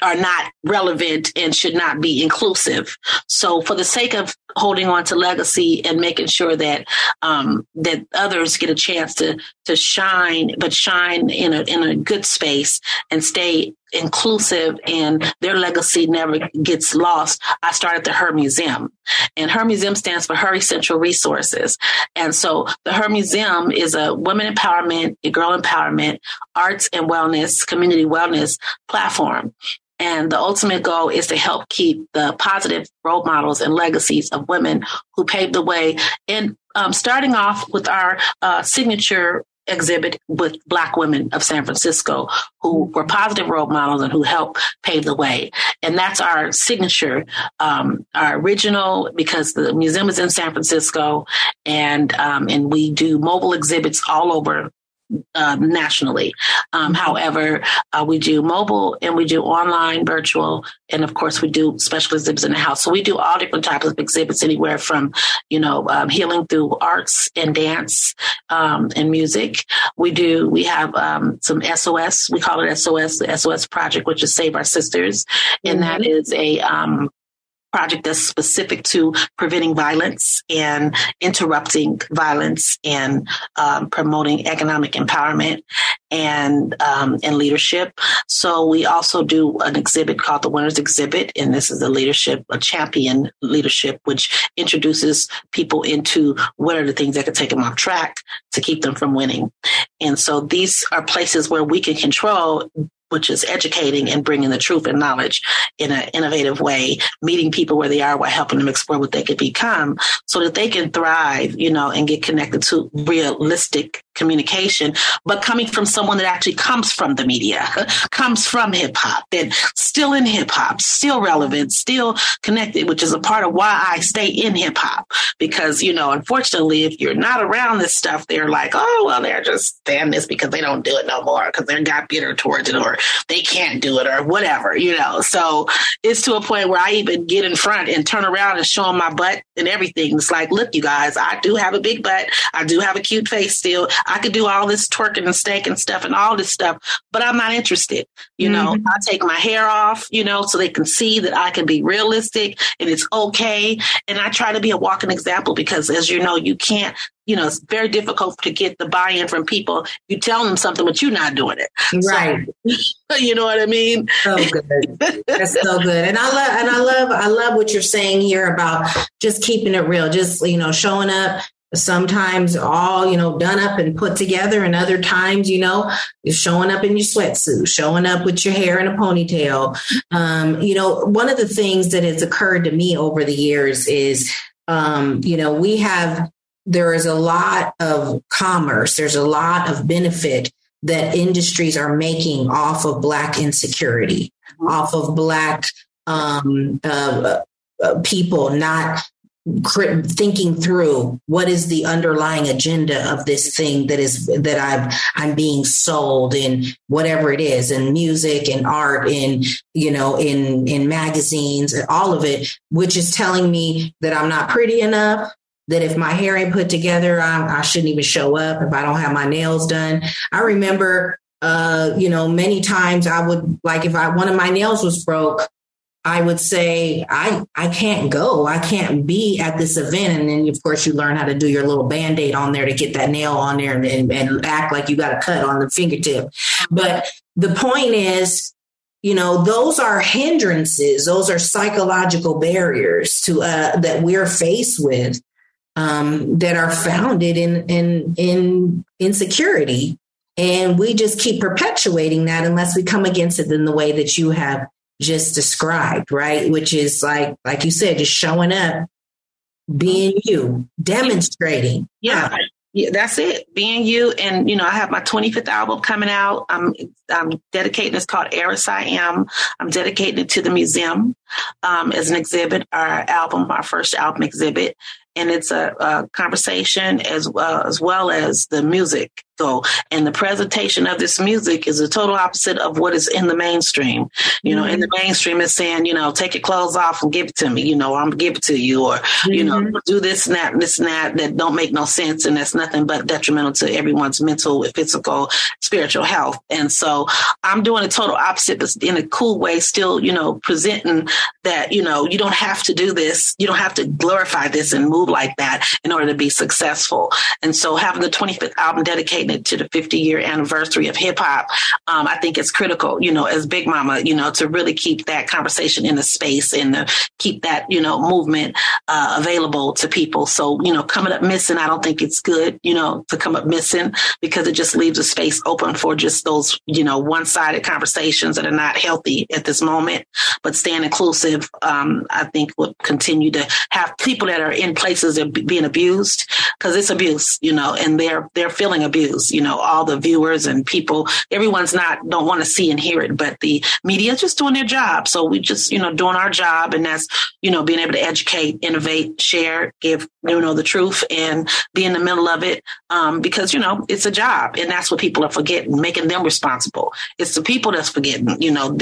are 0.00 0.16
not 0.16 0.52
relevant 0.64 1.32
and 1.36 1.54
should 1.54 1.74
not 1.74 2.00
be 2.00 2.22
inclusive. 2.22 2.96
So, 3.26 3.60
for 3.60 3.74
the 3.74 3.84
sake 3.84 4.14
of 4.14 4.34
holding 4.56 4.88
on 4.88 5.04
to 5.04 5.14
legacy 5.14 5.84
and 5.84 6.00
making 6.00 6.26
sure 6.26 6.56
that 6.56 6.86
um, 7.22 7.66
that 7.76 8.06
others 8.14 8.56
get 8.56 8.70
a 8.70 8.74
chance 8.74 9.14
to 9.14 9.38
to 9.66 9.76
shine, 9.76 10.54
but 10.58 10.72
shine 10.72 11.30
in 11.30 11.52
a 11.52 11.62
in 11.62 11.82
a 11.82 11.96
good 11.96 12.24
space 12.24 12.80
and 13.10 13.22
stay 13.22 13.74
inclusive 13.92 14.78
and 14.86 15.34
their 15.40 15.56
legacy 15.56 16.06
never 16.06 16.38
gets 16.62 16.94
lost. 16.94 17.42
I 17.62 17.72
started 17.72 18.04
the 18.04 18.12
Her 18.12 18.32
Museum, 18.32 18.92
and 19.36 19.50
Her 19.50 19.64
Museum 19.64 19.94
stands 19.94 20.26
for 20.26 20.34
Her 20.34 20.54
Essential 20.54 20.98
Resources. 20.98 21.78
And 22.16 22.34
so, 22.34 22.66
the 22.84 22.92
Her 22.92 23.08
Museum 23.08 23.70
is 23.70 23.94
a 23.94 24.14
women 24.14 24.52
empowerment, 24.52 25.16
a 25.22 25.30
girl 25.30 25.58
empowerment, 25.58 26.18
arts 26.54 26.88
and 26.92 27.08
wellness, 27.08 27.66
community 27.66 28.04
wellness 28.04 28.58
platform. 28.88 29.54
And 30.02 30.32
the 30.32 30.38
ultimate 30.38 30.82
goal 30.82 31.10
is 31.10 31.28
to 31.28 31.36
help 31.36 31.68
keep 31.68 32.08
the 32.12 32.34
positive 32.36 32.88
role 33.04 33.22
models 33.24 33.60
and 33.60 33.72
legacies 33.72 34.28
of 34.30 34.48
women 34.48 34.84
who 35.14 35.24
paved 35.24 35.52
the 35.52 35.62
way. 35.62 35.96
And 36.26 36.56
um, 36.74 36.92
starting 36.92 37.36
off 37.36 37.72
with 37.72 37.88
our 37.88 38.18
uh, 38.42 38.62
signature 38.62 39.44
exhibit 39.68 40.18
with 40.26 40.56
Black 40.66 40.96
women 40.96 41.28
of 41.30 41.44
San 41.44 41.64
Francisco 41.64 42.26
who 42.62 42.86
were 42.86 43.04
positive 43.04 43.48
role 43.48 43.68
models 43.68 44.02
and 44.02 44.10
who 44.10 44.24
helped 44.24 44.60
pave 44.82 45.04
the 45.04 45.14
way. 45.14 45.52
And 45.82 45.96
that's 45.96 46.20
our 46.20 46.50
signature, 46.50 47.24
um, 47.60 48.04
our 48.12 48.38
original, 48.40 49.08
because 49.14 49.52
the 49.52 49.72
museum 49.72 50.08
is 50.08 50.18
in 50.18 50.30
San 50.30 50.50
Francisco 50.50 51.26
and, 51.64 52.12
um, 52.14 52.48
and 52.48 52.72
we 52.72 52.90
do 52.90 53.20
mobile 53.20 53.52
exhibits 53.52 54.02
all 54.08 54.32
over 54.32 54.72
uh, 55.34 55.56
nationally. 55.56 56.34
Um, 56.72 56.94
however, 56.94 57.62
uh, 57.92 58.04
we 58.06 58.18
do 58.18 58.42
mobile 58.42 58.96
and 59.02 59.16
we 59.16 59.24
do 59.24 59.42
online, 59.42 60.06
virtual, 60.06 60.64
and 60.90 61.04
of 61.04 61.14
course 61.14 61.42
we 61.42 61.50
do 61.50 61.78
special 61.78 62.16
exhibits 62.16 62.44
in 62.44 62.52
the 62.52 62.58
house. 62.58 62.82
So 62.82 62.90
we 62.90 63.02
do 63.02 63.18
all 63.18 63.38
different 63.38 63.64
types 63.64 63.86
of 63.86 63.98
exhibits, 63.98 64.42
anywhere 64.42 64.78
from 64.78 65.12
you 65.50 65.60
know 65.60 65.88
um, 65.88 66.08
healing 66.08 66.46
through 66.46 66.76
arts 66.78 67.28
and 67.36 67.54
dance 67.54 68.14
um, 68.48 68.90
and 68.96 69.10
music. 69.10 69.64
We 69.96 70.10
do 70.10 70.48
we 70.48 70.64
have 70.64 70.94
um, 70.94 71.38
some 71.42 71.62
SOS. 71.62 72.30
We 72.30 72.40
call 72.40 72.60
it 72.60 72.74
SOS, 72.76 73.18
the 73.18 73.36
SOS 73.36 73.66
project, 73.66 74.06
which 74.06 74.22
is 74.22 74.34
Save 74.34 74.54
Our 74.54 74.64
Sisters, 74.64 75.24
and 75.64 75.80
mm-hmm. 75.80 75.88
that 75.88 76.06
is 76.06 76.32
a 76.32 76.60
um, 76.60 77.10
project 77.72 78.04
that's 78.04 78.20
specific 78.20 78.82
to 78.84 79.14
preventing 79.38 79.74
violence 79.74 80.42
and 80.48 80.94
interrupting 81.20 82.00
violence 82.12 82.78
and 82.84 83.26
um, 83.56 83.88
promoting 83.90 84.46
economic 84.46 84.92
empowerment 84.92 85.62
and 86.10 86.80
um, 86.82 87.18
and 87.22 87.36
leadership. 87.36 87.92
So 88.28 88.66
we 88.66 88.84
also 88.84 89.22
do 89.24 89.58
an 89.58 89.76
exhibit 89.76 90.18
called 90.18 90.42
the 90.42 90.50
Winners 90.50 90.78
Exhibit, 90.78 91.32
and 91.36 91.54
this 91.54 91.70
is 91.70 91.80
a 91.82 91.88
leadership, 91.88 92.44
a 92.50 92.58
champion 92.58 93.30
leadership, 93.40 94.00
which 94.04 94.48
introduces 94.56 95.28
people 95.52 95.82
into 95.82 96.36
what 96.56 96.76
are 96.76 96.86
the 96.86 96.92
things 96.92 97.14
that 97.14 97.24
could 97.24 97.34
take 97.34 97.50
them 97.50 97.62
off 97.62 97.76
track 97.76 98.16
to 98.52 98.60
keep 98.60 98.82
them 98.82 98.94
from 98.94 99.14
winning. 99.14 99.50
And 100.00 100.18
so 100.18 100.40
these 100.40 100.86
are 100.92 101.02
places 101.02 101.48
where 101.48 101.64
we 101.64 101.80
can 101.80 101.94
control 101.94 102.70
which 103.12 103.30
is 103.30 103.44
educating 103.44 104.10
and 104.10 104.24
bringing 104.24 104.50
the 104.50 104.58
truth 104.58 104.86
and 104.86 104.98
knowledge 104.98 105.42
in 105.78 105.92
an 105.92 106.08
innovative 106.14 106.60
way, 106.60 106.98
meeting 107.20 107.52
people 107.52 107.78
where 107.78 107.88
they 107.88 108.02
are 108.02 108.16
while 108.16 108.30
helping 108.30 108.58
them 108.58 108.68
explore 108.68 108.98
what 108.98 109.12
they 109.12 109.22
could 109.22 109.38
become 109.38 109.98
so 110.26 110.40
that 110.40 110.54
they 110.54 110.68
can 110.68 110.90
thrive, 110.90 111.58
you 111.58 111.70
know, 111.70 111.90
and 111.90 112.08
get 112.08 112.22
connected 112.22 112.62
to 112.62 112.90
realistic 112.92 114.04
communication, 114.14 114.94
but 115.24 115.42
coming 115.42 115.66
from 115.66 115.84
someone 115.84 116.18
that 116.18 116.26
actually 116.26 116.54
comes 116.54 116.92
from 116.92 117.14
the 117.14 117.26
media, 117.26 117.66
comes 118.10 118.46
from 118.46 118.72
hip 118.72 118.96
hop, 118.96 119.26
and 119.32 119.52
still 119.74 120.12
in 120.12 120.26
hip 120.26 120.50
hop, 120.50 120.80
still 120.80 121.20
relevant, 121.20 121.72
still 121.72 122.16
connected, 122.42 122.88
which 122.88 123.02
is 123.02 123.12
a 123.12 123.20
part 123.20 123.44
of 123.44 123.52
why 123.52 123.84
I 123.86 124.00
stay 124.00 124.28
in 124.28 124.54
hip 124.54 124.78
hop. 124.78 125.10
Because, 125.38 125.82
you 125.82 125.92
know, 125.92 126.12
unfortunately, 126.12 126.84
if 126.84 127.00
you're 127.00 127.14
not 127.14 127.42
around 127.42 127.78
this 127.78 127.94
stuff, 127.94 128.26
they're 128.26 128.48
like, 128.48 128.72
oh, 128.74 129.04
well, 129.06 129.20
they're 129.20 129.42
just 129.42 129.80
saying 129.86 130.10
this 130.10 130.26
because 130.26 130.50
they 130.50 130.60
don't 130.60 130.84
do 130.84 130.96
it 130.96 131.06
no 131.06 131.22
more 131.22 131.46
because 131.46 131.66
they're 131.66 131.82
got 131.82 132.08
bitter 132.08 132.34
towards 132.34 132.68
it 132.68 132.76
or 132.76 132.96
they 133.28 133.40
can't 133.40 133.82
do 133.82 133.98
it 133.98 134.06
or 134.06 134.22
whatever, 134.22 134.76
you 134.76 134.96
know. 134.96 135.20
So 135.20 135.66
it's 136.02 136.22
to 136.22 136.34
a 136.34 136.40
point 136.40 136.68
where 136.68 136.80
I 136.80 136.92
even 136.92 137.26
get 137.26 137.44
in 137.44 137.56
front 137.56 137.88
and 137.88 138.06
turn 138.06 138.24
around 138.24 138.58
and 138.58 138.66
show 138.66 138.84
them 138.84 138.98
my 138.98 139.12
butt 139.12 139.42
and 139.56 139.68
everything. 139.68 140.14
It's 140.14 140.30
like, 140.30 140.50
look, 140.50 140.74
you 140.74 140.82
guys, 140.82 141.16
I 141.16 141.38
do 141.40 141.56
have 141.56 141.74
a 141.74 141.80
big 141.80 142.02
butt. 142.02 142.28
I 142.54 142.64
do 142.64 142.80
have 142.80 142.96
a 142.96 143.00
cute 143.00 143.28
face 143.28 143.56
still. 143.58 143.88
I 144.06 144.18
could 144.18 144.32
do 144.32 144.46
all 144.46 144.66
this 144.66 144.88
twerking 144.88 145.24
and 145.24 145.34
steak 145.34 145.66
and 145.66 145.78
stuff 145.78 146.04
and 146.04 146.14
all 146.14 146.36
this 146.36 146.50
stuff, 146.50 147.00
but 147.12 147.22
I'm 147.22 147.36
not 147.36 147.52
interested. 147.52 148.06
You 148.38 148.50
mm-hmm. 148.50 148.82
know, 148.82 148.90
I 148.90 148.96
take 149.04 149.22
my 149.22 149.34
hair 149.34 149.66
off, 149.66 150.06
you 150.10 150.24
know, 150.24 150.42
so 150.42 150.58
they 150.58 150.68
can 150.68 150.86
see 150.86 151.20
that 151.20 151.36
I 151.36 151.50
can 151.50 151.66
be 151.66 151.82
realistic 151.82 152.60
and 152.78 152.88
it's 152.88 153.06
okay. 153.12 153.78
And 154.08 154.18
I 154.18 154.30
try 154.30 154.52
to 154.52 154.60
be 154.60 154.70
a 154.70 154.76
walking 154.76 155.10
example 155.10 155.54
because 155.54 155.90
as 155.90 156.10
you 156.10 156.18
know, 156.22 156.36
you 156.36 156.56
can't 156.56 156.96
you 157.26 157.36
know, 157.36 157.46
it's 157.46 157.60
very 157.60 157.88
difficult 157.88 158.40
to 158.42 158.50
get 158.50 158.78
the 158.78 158.88
buy-in 158.88 159.28
from 159.28 159.44
people. 159.44 159.86
You 160.08 160.18
tell 160.18 160.44
them 160.44 160.56
something, 160.56 160.84
but 160.84 161.00
you're 161.00 161.10
not 161.10 161.34
doing 161.34 161.58
it. 161.58 161.70
Right. 162.04 162.48
So, 163.10 163.16
you 163.16 163.34
know 163.34 163.44
what 163.44 163.60
I 163.60 163.66
mean? 163.66 164.08
So 164.22 164.36
good. 164.36 165.24
That's 165.26 165.60
so 165.60 165.80
good. 165.80 166.08
And 166.08 166.18
I 166.18 166.28
love, 166.28 166.58
and 166.58 166.70
I 166.70 166.78
love, 166.80 167.10
I 167.10 167.28
love 167.28 167.54
what 167.54 167.72
you're 167.72 167.82
saying 167.82 168.22
here 168.22 168.52
about 168.52 168.90
just 169.20 169.42
keeping 169.42 169.74
it 169.74 169.86
real, 169.86 170.10
just, 170.10 170.46
you 170.46 170.58
know, 170.58 170.72
showing 170.72 171.10
up, 171.10 171.42
sometimes 171.74 172.56
all 172.56 173.10
you 173.10 173.16
know 173.16 173.38
done 173.38 173.58
up 173.58 173.78
and 173.78 173.96
put 173.96 174.16
together 174.16 174.64
and 174.64 174.74
other 174.74 175.00
times 175.00 175.48
you 175.48 175.58
know 175.58 175.90
you're 176.22 176.34
showing 176.34 176.70
up 176.70 176.84
in 176.84 176.96
your 176.96 177.06
sweatsuit 177.06 177.66
showing 177.66 178.06
up 178.06 178.24
with 178.24 178.44
your 178.44 178.54
hair 178.54 178.78
in 178.78 178.86
a 178.86 178.96
ponytail. 178.96 179.76
Um, 180.10 180.60
you 180.60 180.74
know 180.74 181.00
one 181.04 181.28
of 181.28 181.36
the 181.36 181.48
things 181.48 181.90
that 181.92 182.04
has 182.04 182.22
occurred 182.22 182.64
to 182.64 182.72
me 182.72 182.96
over 182.96 183.24
the 183.24 183.34
years 183.34 183.86
is 183.86 184.32
um, 184.68 185.20
you 185.24 185.36
know 185.36 185.52
we 185.52 185.78
have 185.78 186.30
there 186.66 186.94
is 186.94 187.06
a 187.06 187.14
lot 187.14 187.74
of 187.80 188.22
commerce 188.28 188.96
there's 188.96 189.16
a 189.16 189.26
lot 189.26 189.70
of 189.70 189.86
benefit 189.86 190.52
that 190.82 191.14
industries 191.14 191.76
are 191.76 191.96
making 191.96 192.50
off 192.50 192.84
of 192.84 193.00
black 193.00 193.38
insecurity 193.38 194.32
off 194.60 194.94
of 194.94 195.14
black 195.14 195.66
um, 196.06 196.80
uh, 196.84 197.40
uh, 197.82 198.00
people 198.02 198.50
not 198.50 199.02
thinking 199.44 200.54
through 200.54 201.20
what 201.26 201.48
is 201.48 201.66
the 201.66 201.84
underlying 201.84 202.48
agenda 202.48 203.10
of 203.12 203.24
this 203.24 203.56
thing 203.56 203.88
that 203.88 203.98
is 203.98 204.26
that 204.26 204.58
I've 204.58 204.94
I'm 205.16 205.34
being 205.34 205.64
sold 205.64 206.32
in 206.32 206.66
whatever 206.86 207.32
it 207.32 207.40
is 207.40 207.72
in 207.72 207.92
music 207.92 208.48
and 208.48 208.64
art 208.66 209.08
in 209.08 209.42
you 209.74 209.90
know 209.90 210.16
in 210.16 210.68
in 210.68 210.88
magazines 210.88 211.74
all 211.88 212.12
of 212.12 212.24
it 212.24 212.56
which 212.70 212.96
is 212.96 213.16
telling 213.16 213.50
me 213.50 213.96
that 214.00 214.16
I'm 214.16 214.28
not 214.28 214.48
pretty 214.48 214.80
enough 214.80 215.32
that 215.66 215.82
if 215.82 215.96
my 215.96 216.10
hair 216.10 216.36
ain't 216.36 216.52
put 216.52 216.70
together 216.70 217.20
I, 217.20 217.58
I 217.58 217.62
shouldn't 217.62 217.90
even 217.90 218.04
show 218.04 218.36
up 218.36 218.62
if 218.62 218.72
I 218.72 218.82
don't 218.82 219.00
have 219.00 219.12
my 219.12 219.26
nails 219.26 219.66
done. 219.66 220.02
I 220.30 220.42
remember 220.42 221.18
uh 221.40 221.94
you 221.98 222.08
know 222.08 222.28
many 222.28 222.60
times 222.60 223.08
I 223.08 223.26
would 223.26 223.58
like 223.64 223.84
if 223.84 223.96
I 223.96 224.14
one 224.14 224.28
of 224.28 224.36
my 224.36 224.50
nails 224.50 224.84
was 224.84 225.04
broke 225.04 225.48
I 226.04 226.20
would 226.20 226.40
say 226.40 227.06
I 227.08 227.44
I 227.54 227.68
can't 227.68 228.10
go. 228.10 228.46
I 228.46 228.58
can't 228.58 229.06
be 229.06 229.38
at 229.38 229.56
this 229.58 229.76
event. 229.76 230.20
And 230.20 230.28
then 230.28 230.48
of 230.48 230.60
course 230.62 230.86
you 230.86 230.94
learn 230.94 231.16
how 231.16 231.24
to 231.24 231.34
do 231.34 231.48
your 231.48 231.66
little 231.66 231.84
band-aid 231.84 232.34
on 232.34 232.52
there 232.52 232.66
to 232.66 232.74
get 232.74 232.94
that 232.94 233.10
nail 233.10 233.34
on 233.34 233.58
there 233.58 233.76
and, 233.76 233.86
and, 233.86 234.12
and 234.12 234.44
act 234.44 234.72
like 234.72 234.88
you 234.88 234.96
got 234.96 235.14
a 235.14 235.20
cut 235.20 235.44
on 235.44 235.60
the 235.60 235.70
fingertip. 235.70 236.28
But 236.70 237.06
the 237.36 237.54
point 237.54 237.94
is, 237.94 238.52
you 239.02 239.14
know, 239.14 239.44
those 239.44 239.78
are 239.78 240.00
hindrances. 240.00 241.06
Those 241.06 241.30
are 241.30 241.38
psychological 241.38 242.38
barriers 242.38 243.20
to 243.22 243.42
uh, 243.42 243.76
that 243.80 244.02
we're 244.02 244.26
faced 244.26 244.82
with 244.82 245.20
um, 245.76 246.38
that 246.38 246.56
are 246.56 246.70
founded 246.70 247.36
in 247.36 247.68
in 247.68 248.14
in 248.16 248.84
insecurity. 248.98 249.98
And 250.36 250.78
we 250.78 250.94
just 250.94 251.20
keep 251.20 251.40
perpetuating 251.40 252.24
that 252.24 252.44
unless 252.44 252.74
we 252.74 252.82
come 252.82 253.04
against 253.04 253.38
it 253.38 253.52
in 253.52 253.66
the 253.66 253.72
way 253.72 253.92
that 253.92 254.16
you 254.16 254.30
have 254.30 254.66
just 255.02 255.34
described, 255.34 256.12
right? 256.12 256.50
Which 256.50 256.72
is 256.72 257.02
like, 257.02 257.36
like 257.44 257.64
you 257.64 257.70
said, 257.70 257.98
just 257.98 258.12
showing 258.12 258.52
up, 258.52 258.86
being 259.76 260.14
you, 260.24 260.68
demonstrating. 260.82 261.88
Yeah. 262.00 262.36
Yeah, 262.74 262.88
that's 262.90 263.18
it. 263.18 263.52
Being 263.54 263.84
you, 263.84 264.12
and 264.12 264.48
you 264.48 264.56
know, 264.56 264.64
I 264.64 264.70
have 264.70 264.90
my 264.90 265.02
25th 265.02 265.46
album 265.46 265.80
coming 265.80 266.08
out. 266.08 266.46
I'm 266.48 266.72
I'm 267.10 267.32
dedicating. 267.52 267.94
It's 267.94 268.06
called 268.06 268.28
Eris 268.32 268.66
I 268.66 268.84
Am. 268.84 269.26
I'm 269.60 269.68
dedicating 269.68 270.20
it 270.20 270.30
to 270.30 270.42
the 270.42 270.48
museum 270.48 271.14
um, 271.62 271.92
as 271.92 272.10
an 272.10 272.16
exhibit. 272.16 272.66
Our 272.72 273.04
album, 273.08 273.50
our 273.50 273.62
first 273.62 273.94
album 273.94 274.22
exhibit, 274.22 274.74
and 275.14 275.30
it's 275.30 275.50
a, 275.50 275.74
a 275.78 276.08
conversation 276.14 277.02
as 277.02 277.28
well 277.28 277.62
as 277.62 277.78
well 277.78 278.10
as 278.10 278.46
the 278.46 278.62
music 278.62 279.22
go. 279.38 279.62
And 279.90 280.06
the 280.06 280.12
presentation 280.12 280.86
of 280.86 280.98
this 280.98 281.18
music 281.18 281.66
is 281.66 281.78
the 281.78 281.88
total 281.88 282.14
opposite 282.14 282.58
of 282.58 282.78
what 282.78 282.94
is 282.94 283.08
in 283.08 283.26
the 283.26 283.36
mainstream. 283.36 284.08
You 284.42 284.54
know, 284.54 284.62
mm-hmm. 284.62 284.74
in 284.74 284.80
the 284.80 284.86
mm-hmm. 284.86 285.06
mainstream 285.06 285.40
is 285.40 285.54
saying, 285.54 285.86
you 285.86 285.94
know, 285.94 286.12
take 286.12 286.34
your 286.34 286.42
clothes 286.42 286.76
off 286.76 287.02
and 287.02 287.12
give 287.12 287.28
it 287.28 287.36
to 287.36 287.50
me. 287.50 287.62
You 287.62 287.76
know, 287.76 287.94
I'm 287.94 288.10
gonna 288.10 288.16
give 288.16 288.36
it 288.36 288.42
to 288.44 288.58
you, 288.58 288.86
or 288.86 288.96
mm-hmm. 288.96 289.32
you 289.32 289.44
know, 289.44 289.60
mm-hmm. 289.60 289.76
do 289.86 290.00
this 290.00 290.26
and 290.26 290.36
that 290.36 290.52
and 290.52 290.62
this 290.62 290.78
and 290.78 290.88
that 290.88 291.16
that 291.16 291.36
don't 291.36 291.54
make 291.54 291.72
no 291.72 291.84
sense, 291.84 292.24
and 292.24 292.36
that's 292.36 292.54
nothing 292.54 292.86
but 292.86 293.06
detrimental 293.06 293.52
to 293.52 293.72
everyone's 293.72 294.20
mental, 294.20 294.64
physical, 294.74 295.30
spiritual 295.60 296.04
health. 296.04 296.38
And 296.50 296.70
so 296.70 297.06
I'm 297.42 297.62
doing 297.62 297.84
a 297.84 297.88
total 297.88 298.16
opposite, 298.16 298.58
but 298.58 298.74
in 298.82 298.96
a 298.96 299.06
cool 299.06 299.38
way, 299.38 299.60
still, 299.60 300.00
you 300.00 300.12
know, 300.12 300.34
presenting 300.34 301.08
that 301.44 301.72
you 301.72 301.82
know 301.82 302.06
you 302.06 302.18
don't 302.18 302.34
have 302.34 302.62
to 302.64 302.74
do 302.74 302.92
this, 302.92 303.34
you 303.38 303.46
don't 303.46 303.56
have 303.56 303.74
to 303.74 303.86
glorify 303.86 304.48
this 304.48 304.72
and 304.72 304.88
move 304.88 305.08
like 305.08 305.36
that 305.36 305.66
in 305.84 305.92
order 305.92 306.06
to 306.06 306.14
be 306.14 306.28
successful. 306.28 307.10
And 307.42 307.54
so 307.54 307.76
having 307.76 308.02
the 308.02 308.10
25th 308.10 308.56
album 308.56 308.84
dedicated 308.84 309.21
to 309.28 309.56
the 309.56 309.68
50 309.72 309.98
year 309.98 310.18
anniversary 310.18 310.88
of 310.88 310.96
hip 310.96 311.18
hop, 311.18 311.48
um, 311.86 312.06
I 312.06 312.16
think 312.18 312.38
it's 312.38 312.50
critical, 312.50 313.02
you 313.02 313.12
know, 313.12 313.24
as 313.24 313.46
Big 313.46 313.66
Mama, 313.66 314.00
you 314.00 314.14
know, 314.14 314.30
to 314.32 314.48
really 314.48 314.74
keep 314.74 315.06
that 315.06 315.28
conversation 315.28 315.86
in 315.86 315.96
the 315.96 316.02
space 316.02 316.52
and 316.52 316.74
to 316.74 316.86
keep 317.18 317.42
that, 317.42 317.66
you 317.70 317.80
know, 317.80 318.00
movement 318.00 318.56
uh, 318.88 319.16
available 319.18 319.72
to 319.74 319.88
people. 319.88 320.26
So, 320.26 320.60
you 320.62 320.72
know, 320.72 320.82
coming 320.82 321.12
up 321.12 321.22
missing, 321.22 321.58
I 321.58 321.66
don't 321.66 321.82
think 321.82 322.02
it's 322.02 322.20
good, 322.20 322.58
you 322.62 322.74
know, 322.74 323.04
to 323.08 323.16
come 323.16 323.36
up 323.36 323.46
missing 323.46 323.92
because 324.20 324.46
it 324.46 324.52
just 324.52 324.76
leaves 324.76 324.98
a 324.98 325.04
space 325.04 325.40
open 325.46 325.74
for 325.74 325.94
just 325.94 326.24
those, 326.24 326.58
you 326.66 326.84
know, 326.84 326.98
one 326.98 327.26
sided 327.26 327.64
conversations 327.64 328.36
that 328.36 328.46
are 328.46 328.50
not 328.50 328.76
healthy 328.76 329.26
at 329.34 329.44
this 329.44 329.62
moment. 329.62 330.06
But 330.42 330.56
staying 330.56 330.84
inclusive, 330.84 331.48
um, 331.62 332.06
I 332.10 332.24
think 332.24 332.52
will 332.56 332.74
continue 332.82 333.30
to 333.32 333.46
have 333.70 333.94
people 333.98 334.28
that 334.28 334.40
are 334.40 334.52
in 334.52 334.74
places 334.74 335.16
that 335.16 335.26
are 335.26 335.42
being 335.42 335.64
abused 335.64 336.30
because 336.58 336.76
it's 336.76 336.90
abuse, 336.90 337.38
you 337.40 337.52
know, 337.52 337.74
and 337.74 337.98
they're, 337.98 338.28
they're 338.34 338.50
feeling 338.50 338.82
abused 338.82 339.11
you 339.30 339.40
know, 339.40 339.58
all 339.58 339.84
the 339.84 339.96
viewers 339.96 340.46
and 340.46 340.64
people, 340.64 341.08
everyone's 341.30 341.74
not, 341.74 342.08
don't 342.08 342.26
want 342.26 342.40
to 342.40 342.46
see 342.46 342.70
and 342.70 342.80
hear 342.80 343.00
it, 343.00 343.16
but 343.16 343.38
the 343.40 343.64
media 343.84 344.12
is 344.12 344.20
just 344.20 344.38
doing 344.38 344.54
their 344.54 344.64
job. 344.64 345.08
So 345.08 345.24
we 345.24 345.40
just, 345.40 345.72
you 345.72 345.78
know, 345.78 345.92
doing 345.92 346.16
our 346.16 346.30
job 346.30 346.74
and 346.74 346.84
that's, 346.84 347.06
you 347.42 347.50
know, 347.50 347.62
being 347.62 347.78
able 347.78 347.92
to 347.92 348.02
educate, 348.02 348.58
innovate, 348.62 349.20
share, 349.20 349.72
give, 349.80 350.08
you 350.26 350.40
know, 350.40 350.54
the 350.54 350.62
truth 350.62 351.04
and 351.10 351.48
be 351.74 351.84
in 351.84 351.92
the 351.92 351.98
middle 351.98 352.28
of 352.28 352.42
it. 352.42 352.62
Um, 352.90 353.20
because, 353.20 353.52
you 353.52 353.60
know, 353.60 353.84
it's 353.88 354.06
a 354.06 354.10
job 354.10 354.56
and 354.58 354.70
that's 354.70 354.90
what 354.90 355.00
people 355.00 355.24
are 355.24 355.30
forgetting, 355.30 355.80
making 355.80 356.08
them 356.08 356.22
responsible. 356.22 356.92
It's 357.18 357.34
the 357.34 357.42
people 357.42 357.72
that's 357.72 357.88
forgetting, 357.88 358.40
you 358.40 358.50
know, 358.50 358.76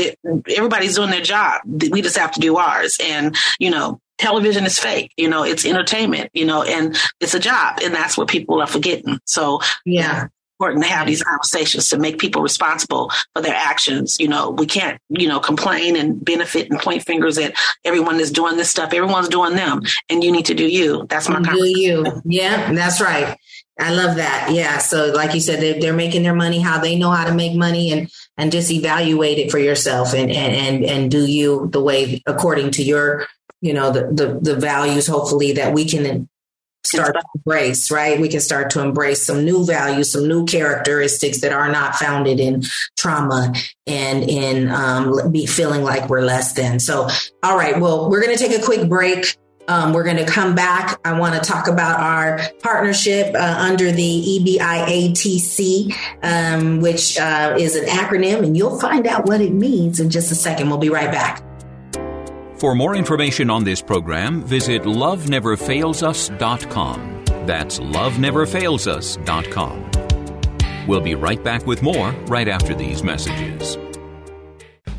everybody's 0.57 0.97
doing 0.97 1.11
their 1.11 1.23
job. 1.23 1.63
We 1.67 2.03
just 2.03 2.17
have 2.17 2.33
to 2.33 2.41
do 2.41 2.57
ours. 2.57 2.99
And, 3.03 3.37
you 3.59 3.71
know, 3.71 4.01
television 4.21 4.65
is 4.65 4.79
fake 4.79 5.13
you 5.17 5.29
know 5.29 5.43
it's 5.43 5.65
entertainment 5.65 6.31
you 6.33 6.45
know 6.45 6.63
and 6.63 6.97
it's 7.21 7.35
a 7.35 7.41
job 7.41 7.79
and 7.83 7.95
that's 7.95 8.17
what 8.17 8.29
people 8.29 8.61
are 8.61 8.67
forgetting 8.67 9.19
so 9.25 9.61
yeah 9.85 10.29
important 10.61 10.85
to 10.85 10.91
have 10.91 11.07
these 11.07 11.23
conversations 11.23 11.89
to 11.89 11.99
make 11.99 12.19
people 12.19 12.43
responsible 12.43 13.11
for 13.35 13.41
their 13.41 13.55
actions. 13.55 14.19
You 14.21 14.29
know, 14.29 14.51
we 14.51 14.67
can't, 14.67 15.01
you 15.09 15.27
know, 15.27 15.41
complain 15.41 15.97
and 15.97 16.23
benefit 16.23 16.71
and 16.71 16.79
point 16.79 17.03
fingers 17.03 17.39
at 17.39 17.55
everyone 17.83 18.21
is 18.21 18.31
doing 18.31 18.59
this 18.59 18.71
stuff. 18.71 18.93
Everyone's 18.93 19.29
doing 19.29 19.57
them, 19.57 19.81
and 20.11 20.23
you 20.23 20.31
need 20.31 20.45
to 20.47 20.55
do 20.55 20.69
you. 20.69 21.07
That's 21.09 21.31
my 21.31 21.41
do 21.41 21.65
you. 21.67 22.05
Yeah, 22.27 22.75
that's 22.75 23.01
right. 23.01 23.39
I 23.81 23.93
love 23.93 24.17
that. 24.17 24.51
Yeah. 24.53 24.79
So, 24.79 25.07
like 25.13 25.35
you 25.35 25.41
said, 25.41 25.61
they're, 25.61 25.81
they're 25.81 25.93
making 25.93 26.23
their 26.23 26.35
money 26.35 26.61
how 26.61 26.79
they 26.79 26.97
know 26.97 27.11
how 27.11 27.27
to 27.27 27.35
make 27.35 27.57
money, 27.57 27.93
and 27.93 28.11
and 28.37 28.53
just 28.53 28.71
evaluate 28.71 29.39
it 29.39 29.51
for 29.51 29.59
yourself, 29.59 30.13
and 30.13 30.31
and 30.31 30.55
and, 30.55 30.85
and 30.85 31.11
do 31.11 31.25
you 31.27 31.69
the 31.73 31.83
way 31.83 32.23
according 32.27 32.73
to 32.73 32.83
your, 32.83 33.27
you 33.61 33.73
know, 33.73 33.91
the 33.91 34.07
the, 34.13 34.39
the 34.41 34.57
values. 34.57 35.07
Hopefully, 35.07 35.53
that 35.53 35.73
we 35.73 35.85
can 35.87 36.29
start 36.85 37.15
to 37.15 37.23
embrace, 37.35 37.91
right? 37.91 38.21
We 38.21 38.29
can 38.29 38.41
start 38.41 38.71
to 38.71 38.81
embrace 38.81 39.25
some 39.25 39.45
new 39.45 39.65
values, 39.65 40.13
some 40.13 40.27
new 40.27 40.45
characteristics 40.47 41.41
that 41.43 41.53
are 41.53 41.71
not 41.71 41.95
founded 41.95 42.41
in 42.41 42.63
trauma 42.97 43.53
and 43.87 44.25
in 44.25 44.69
um, 44.71 45.31
be 45.31 45.47
feeling 45.47 45.83
like 45.83 46.09
we're 46.09 46.23
less 46.23 46.53
than. 46.55 46.81
So, 46.81 47.09
all 47.43 47.57
right, 47.57 47.79
well, 47.79 48.11
we're 48.11 48.23
going 48.23 48.37
to 48.37 48.43
take 48.43 48.59
a 48.59 48.65
quick 48.65 48.89
break. 48.89 49.37
Um, 49.71 49.93
we're 49.93 50.03
going 50.03 50.17
to 50.17 50.27
come 50.27 50.57
back. 50.57 50.99
I 51.05 51.17
want 51.17 51.37
to 51.37 51.41
talk 51.41 51.69
about 51.69 52.01
our 52.01 52.41
partnership 52.61 53.33
uh, 53.37 53.55
under 53.57 53.93
the 53.93 54.59
EBIATC, 54.59 55.95
um, 56.25 56.81
which 56.81 57.17
uh, 57.17 57.55
is 57.57 57.77
an 57.77 57.85
acronym, 57.85 58.43
and 58.43 58.57
you'll 58.57 58.81
find 58.81 59.07
out 59.07 59.27
what 59.27 59.41
it 59.41 59.53
means 59.53 60.01
in 60.01 60.11
just 60.11 60.33
a 60.33 60.35
second. 60.35 60.71
We'll 60.71 60.79
be 60.79 60.91
right 60.91 61.13
back. 61.13 61.45
For 62.59 62.75
more 62.75 62.97
information 62.97 63.49
on 63.49 63.63
this 63.63 63.81
program, 63.81 64.43
visit 64.43 64.83
loveneverfailsus.com. 64.83 67.25
That's 67.47 67.79
loveneverfailsus.com. 67.79 69.91
We'll 70.89 71.01
be 71.01 71.15
right 71.15 71.45
back 71.45 71.65
with 71.67 71.83
more 71.83 72.11
right 72.27 72.49
after 72.49 72.75
these 72.75 73.05
messages. 73.05 73.79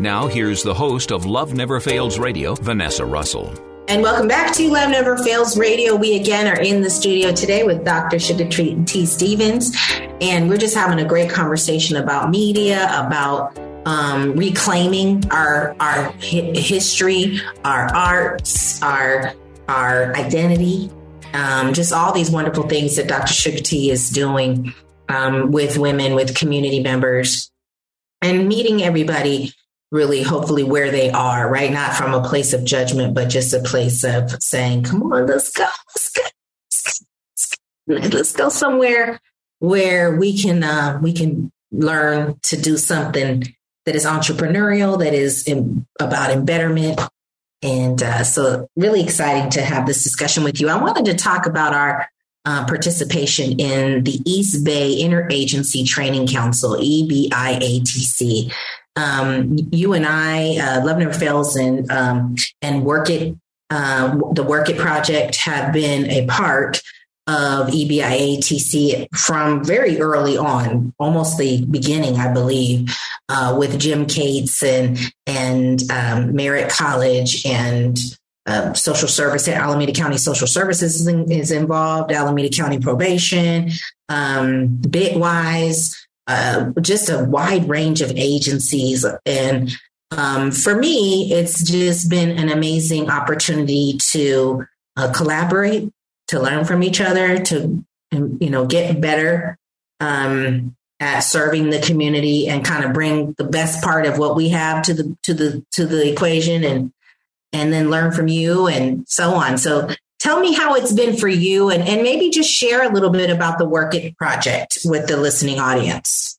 Now, 0.00 0.26
here's 0.26 0.64
the 0.64 0.74
host 0.74 1.12
of 1.12 1.24
Love 1.24 1.54
Never 1.54 1.78
Fails 1.78 2.18
Radio, 2.18 2.56
Vanessa 2.56 3.06
Russell. 3.06 3.54
And 3.86 4.02
welcome 4.02 4.26
back 4.26 4.52
to 4.54 4.68
Love 4.68 4.90
Never 4.90 5.16
Fails 5.18 5.56
Radio. 5.56 5.94
We 5.94 6.18
again 6.18 6.48
are 6.48 6.60
in 6.60 6.82
the 6.82 6.90
studio 6.90 7.32
today 7.32 7.62
with 7.62 7.84
Dr. 7.84 8.18
Sugar 8.18 8.48
T. 8.48 9.06
Stevens, 9.06 9.76
and 10.20 10.48
we're 10.48 10.56
just 10.56 10.74
having 10.74 10.98
a 10.98 11.08
great 11.08 11.30
conversation 11.30 11.96
about 11.96 12.30
media, 12.30 12.86
about 13.06 13.56
um, 13.86 14.32
reclaiming 14.34 15.30
our 15.30 15.76
our 15.78 16.12
hi- 16.14 16.52
history, 16.56 17.38
our 17.64 17.94
arts, 17.94 18.82
our 18.82 19.32
our 19.68 20.12
identity, 20.16 20.90
um, 21.34 21.72
just 21.72 21.92
all 21.92 22.12
these 22.12 22.32
wonderful 22.32 22.64
things 22.68 22.96
that 22.96 23.06
Dr. 23.06 23.32
Sugar 23.32 23.58
T 23.58 23.92
is 23.92 24.10
doing 24.10 24.74
um, 25.08 25.52
with 25.52 25.78
women, 25.78 26.16
with 26.16 26.34
community 26.34 26.80
members, 26.80 27.52
and 28.20 28.48
meeting 28.48 28.82
everybody 28.82 29.52
really 29.94 30.24
hopefully 30.24 30.64
where 30.64 30.90
they 30.90 31.08
are, 31.10 31.48
right? 31.48 31.72
Not 31.72 31.94
from 31.94 32.14
a 32.14 32.28
place 32.28 32.52
of 32.52 32.64
judgment, 32.64 33.14
but 33.14 33.28
just 33.28 33.54
a 33.54 33.60
place 33.60 34.02
of 34.02 34.42
saying, 34.42 34.82
come 34.82 35.04
on, 35.04 35.28
let's 35.28 35.52
go, 35.52 35.68
let's 35.94 36.10
go, 36.10 36.22
let's 37.86 38.32
go 38.32 38.48
somewhere 38.48 39.20
where 39.60 40.16
we 40.16 40.36
can, 40.36 40.64
uh, 40.64 40.98
we 41.00 41.12
can 41.12 41.52
learn 41.70 42.36
to 42.42 42.60
do 42.60 42.76
something 42.76 43.44
that 43.86 43.94
is 43.94 44.04
entrepreneurial, 44.04 44.98
that 44.98 45.14
is 45.14 45.46
in, 45.46 45.86
about 46.00 46.32
embetterment. 46.32 47.00
And 47.62 48.02
uh, 48.02 48.24
so, 48.24 48.68
really 48.76 49.00
exciting 49.00 49.50
to 49.52 49.62
have 49.62 49.86
this 49.86 50.02
discussion 50.02 50.42
with 50.42 50.60
you. 50.60 50.68
I 50.68 50.76
wanted 50.76 51.04
to 51.06 51.14
talk 51.14 51.46
about 51.46 51.72
our 51.72 52.08
uh, 52.44 52.66
participation 52.66 53.60
in 53.60 54.02
the 54.02 54.20
East 54.26 54.64
Bay 54.64 55.00
Interagency 55.00 55.86
Training 55.86 56.26
Council, 56.26 56.72
EBIATC 56.72 58.52
um, 58.96 59.56
you 59.72 59.92
and 59.92 60.06
I, 60.06 60.56
uh, 60.58 60.84
Love 60.84 60.98
Never 60.98 61.12
Fails, 61.12 61.56
and 61.56 61.90
um, 61.90 62.36
and 62.62 62.84
Work 62.84 63.10
It, 63.10 63.36
uh, 63.70 64.16
the 64.32 64.42
Work 64.42 64.68
It 64.68 64.78
project 64.78 65.36
have 65.36 65.72
been 65.72 66.10
a 66.10 66.26
part 66.26 66.80
of 67.26 67.68
EBIATC 67.68 69.08
from 69.16 69.64
very 69.64 69.98
early 69.98 70.36
on, 70.36 70.92
almost 70.98 71.38
the 71.38 71.64
beginning, 71.64 72.16
I 72.16 72.32
believe, 72.32 72.94
uh, 73.28 73.56
with 73.58 73.80
Jim 73.80 74.06
Cates 74.06 74.62
and 74.62 74.98
and 75.26 75.82
um, 75.90 76.34
Merritt 76.34 76.70
College 76.70 77.46
and 77.46 77.98
uh, 78.46 78.74
social 78.74 79.08
service 79.08 79.48
Alameda 79.48 79.92
County 79.92 80.18
Social 80.18 80.46
Services 80.46 81.06
is, 81.06 81.30
is 81.30 81.50
involved, 81.50 82.12
Alameda 82.12 82.50
County 82.50 82.78
Probation, 82.78 83.70
um, 84.08 84.68
Bitwise 84.68 85.96
uh, 86.26 86.70
just 86.80 87.08
a 87.08 87.24
wide 87.24 87.68
range 87.68 88.00
of 88.00 88.12
agencies. 88.16 89.04
And 89.26 89.70
um, 90.10 90.52
for 90.52 90.74
me, 90.74 91.32
it's 91.32 91.62
just 91.68 92.08
been 92.08 92.38
an 92.38 92.50
amazing 92.50 93.10
opportunity 93.10 93.98
to 94.10 94.64
uh, 94.96 95.12
collaborate, 95.12 95.90
to 96.28 96.40
learn 96.40 96.64
from 96.64 96.82
each 96.82 97.00
other, 97.00 97.38
to 97.38 97.84
you 98.12 98.50
know 98.50 98.64
get 98.64 99.00
better 99.00 99.58
um, 99.98 100.76
at 101.00 101.20
serving 101.20 101.70
the 101.70 101.80
community, 101.80 102.48
and 102.48 102.64
kind 102.64 102.84
of 102.84 102.92
bring 102.92 103.34
the 103.38 103.44
best 103.44 103.82
part 103.82 104.06
of 104.06 104.18
what 104.18 104.36
we 104.36 104.50
have 104.50 104.82
to 104.84 104.94
the 104.94 105.16
to 105.24 105.34
the 105.34 105.64
to 105.72 105.84
the 105.84 106.10
equation, 106.10 106.64
and 106.64 106.92
and 107.52 107.72
then 107.72 107.90
learn 107.90 108.12
from 108.12 108.28
you, 108.28 108.68
and 108.68 109.04
so 109.08 109.34
on. 109.34 109.58
So 109.58 109.88
tell 110.24 110.40
me 110.40 110.54
how 110.54 110.74
it's 110.74 110.92
been 110.92 111.14
for 111.14 111.28
you 111.28 111.68
and, 111.68 111.86
and 111.86 112.02
maybe 112.02 112.30
just 112.30 112.50
share 112.50 112.82
a 112.82 112.92
little 112.92 113.10
bit 113.10 113.28
about 113.28 113.58
the 113.58 113.68
work 113.68 113.94
it 113.94 114.16
project 114.16 114.78
with 114.84 115.06
the 115.06 115.18
listening 115.18 115.60
audience 115.60 116.38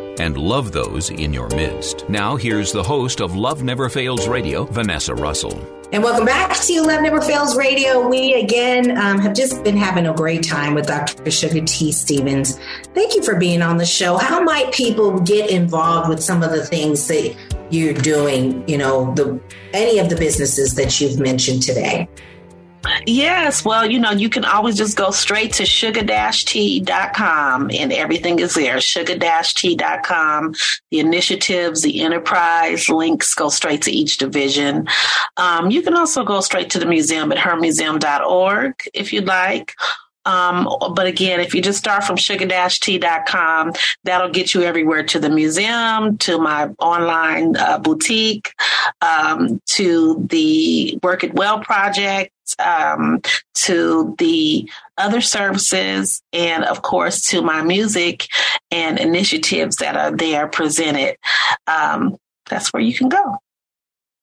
and 0.19 0.37
love 0.37 0.71
those 0.71 1.09
in 1.09 1.33
your 1.33 1.49
midst. 1.49 2.07
Now, 2.09 2.35
here's 2.35 2.71
the 2.71 2.83
host 2.83 3.21
of 3.21 3.35
Love 3.35 3.63
Never 3.63 3.89
Fails 3.89 4.27
Radio, 4.27 4.65
Vanessa 4.65 5.15
Russell. 5.15 5.59
And 5.93 6.01
welcome 6.03 6.25
back 6.25 6.55
to 6.55 6.81
Love 6.83 7.01
Never 7.01 7.19
Fails 7.19 7.57
Radio. 7.57 8.07
We 8.07 8.33
again 8.35 8.97
um, 8.97 9.19
have 9.19 9.35
just 9.35 9.61
been 9.61 9.75
having 9.75 10.07
a 10.07 10.13
great 10.13 10.41
time 10.41 10.73
with 10.73 10.87
Dr. 10.87 11.29
Sugar 11.29 11.65
T. 11.65 11.91
Stevens. 11.91 12.57
Thank 12.93 13.13
you 13.13 13.21
for 13.21 13.35
being 13.35 13.61
on 13.61 13.75
the 13.75 13.85
show. 13.85 14.15
How 14.15 14.41
might 14.41 14.71
people 14.71 15.19
get 15.19 15.49
involved 15.49 16.07
with 16.07 16.23
some 16.23 16.43
of 16.43 16.51
the 16.51 16.65
things 16.65 17.05
that 17.09 17.35
you're 17.71 17.93
doing? 17.93 18.65
You 18.69 18.77
know, 18.77 19.13
the 19.15 19.37
any 19.73 19.99
of 19.99 20.09
the 20.09 20.15
businesses 20.15 20.75
that 20.75 21.01
you've 21.01 21.19
mentioned 21.19 21.63
today. 21.63 22.07
Yes, 23.05 23.63
well, 23.63 23.89
you 23.89 23.99
know, 23.99 24.11
you 24.11 24.29
can 24.29 24.45
always 24.45 24.77
just 24.77 24.97
go 24.97 25.11
straight 25.11 25.53
to 25.53 25.65
sugar-t.com 25.65 26.11
and 27.71 27.93
everything 27.93 28.39
is 28.39 28.53
there. 28.55 28.81
Sugar-t.com, 28.81 30.55
the 30.89 30.99
initiatives, 30.99 31.81
the 31.81 32.01
enterprise 32.01 32.89
links 32.89 33.33
go 33.33 33.49
straight 33.49 33.81
to 33.83 33.91
each 33.91 34.17
division. 34.17 34.87
Um, 35.37 35.69
you 35.71 35.81
can 35.81 35.95
also 35.95 36.23
go 36.23 36.41
straight 36.41 36.69
to 36.71 36.79
the 36.79 36.85
museum 36.85 37.31
at 37.31 37.37
hermuseum.org 37.37 38.73
if 38.93 39.13
you'd 39.13 39.27
like. 39.27 39.73
Um, 40.25 40.69
but 40.95 41.07
again, 41.07 41.39
if 41.39 41.55
you 41.55 41.61
just 41.61 41.79
start 41.79 42.03
from 42.03 42.15
sugar-t.com, 42.15 43.73
that'll 44.03 44.29
get 44.29 44.53
you 44.53 44.61
everywhere 44.61 45.03
to 45.03 45.19
the 45.19 45.29
museum, 45.29 46.17
to 46.19 46.37
my 46.37 46.69
online 46.79 47.55
uh, 47.57 47.79
boutique, 47.79 48.53
um, 49.01 49.59
to 49.67 50.23
the 50.29 50.99
Work 51.01 51.23
It 51.23 51.33
Well 51.33 51.59
project, 51.61 52.31
um, 52.59 53.21
to 53.55 54.15
the 54.17 54.69
other 54.97 55.21
services, 55.21 56.21
and 56.33 56.63
of 56.63 56.81
course 56.81 57.27
to 57.29 57.41
my 57.41 57.61
music 57.61 58.27
and 58.69 58.99
initiatives 58.99 59.77
that 59.77 59.97
are 59.97 60.15
there 60.15 60.47
presented. 60.47 61.17
Um, 61.67 62.17
that's 62.49 62.71
where 62.73 62.83
you 62.83 62.93
can 62.93 63.09
go. 63.09 63.37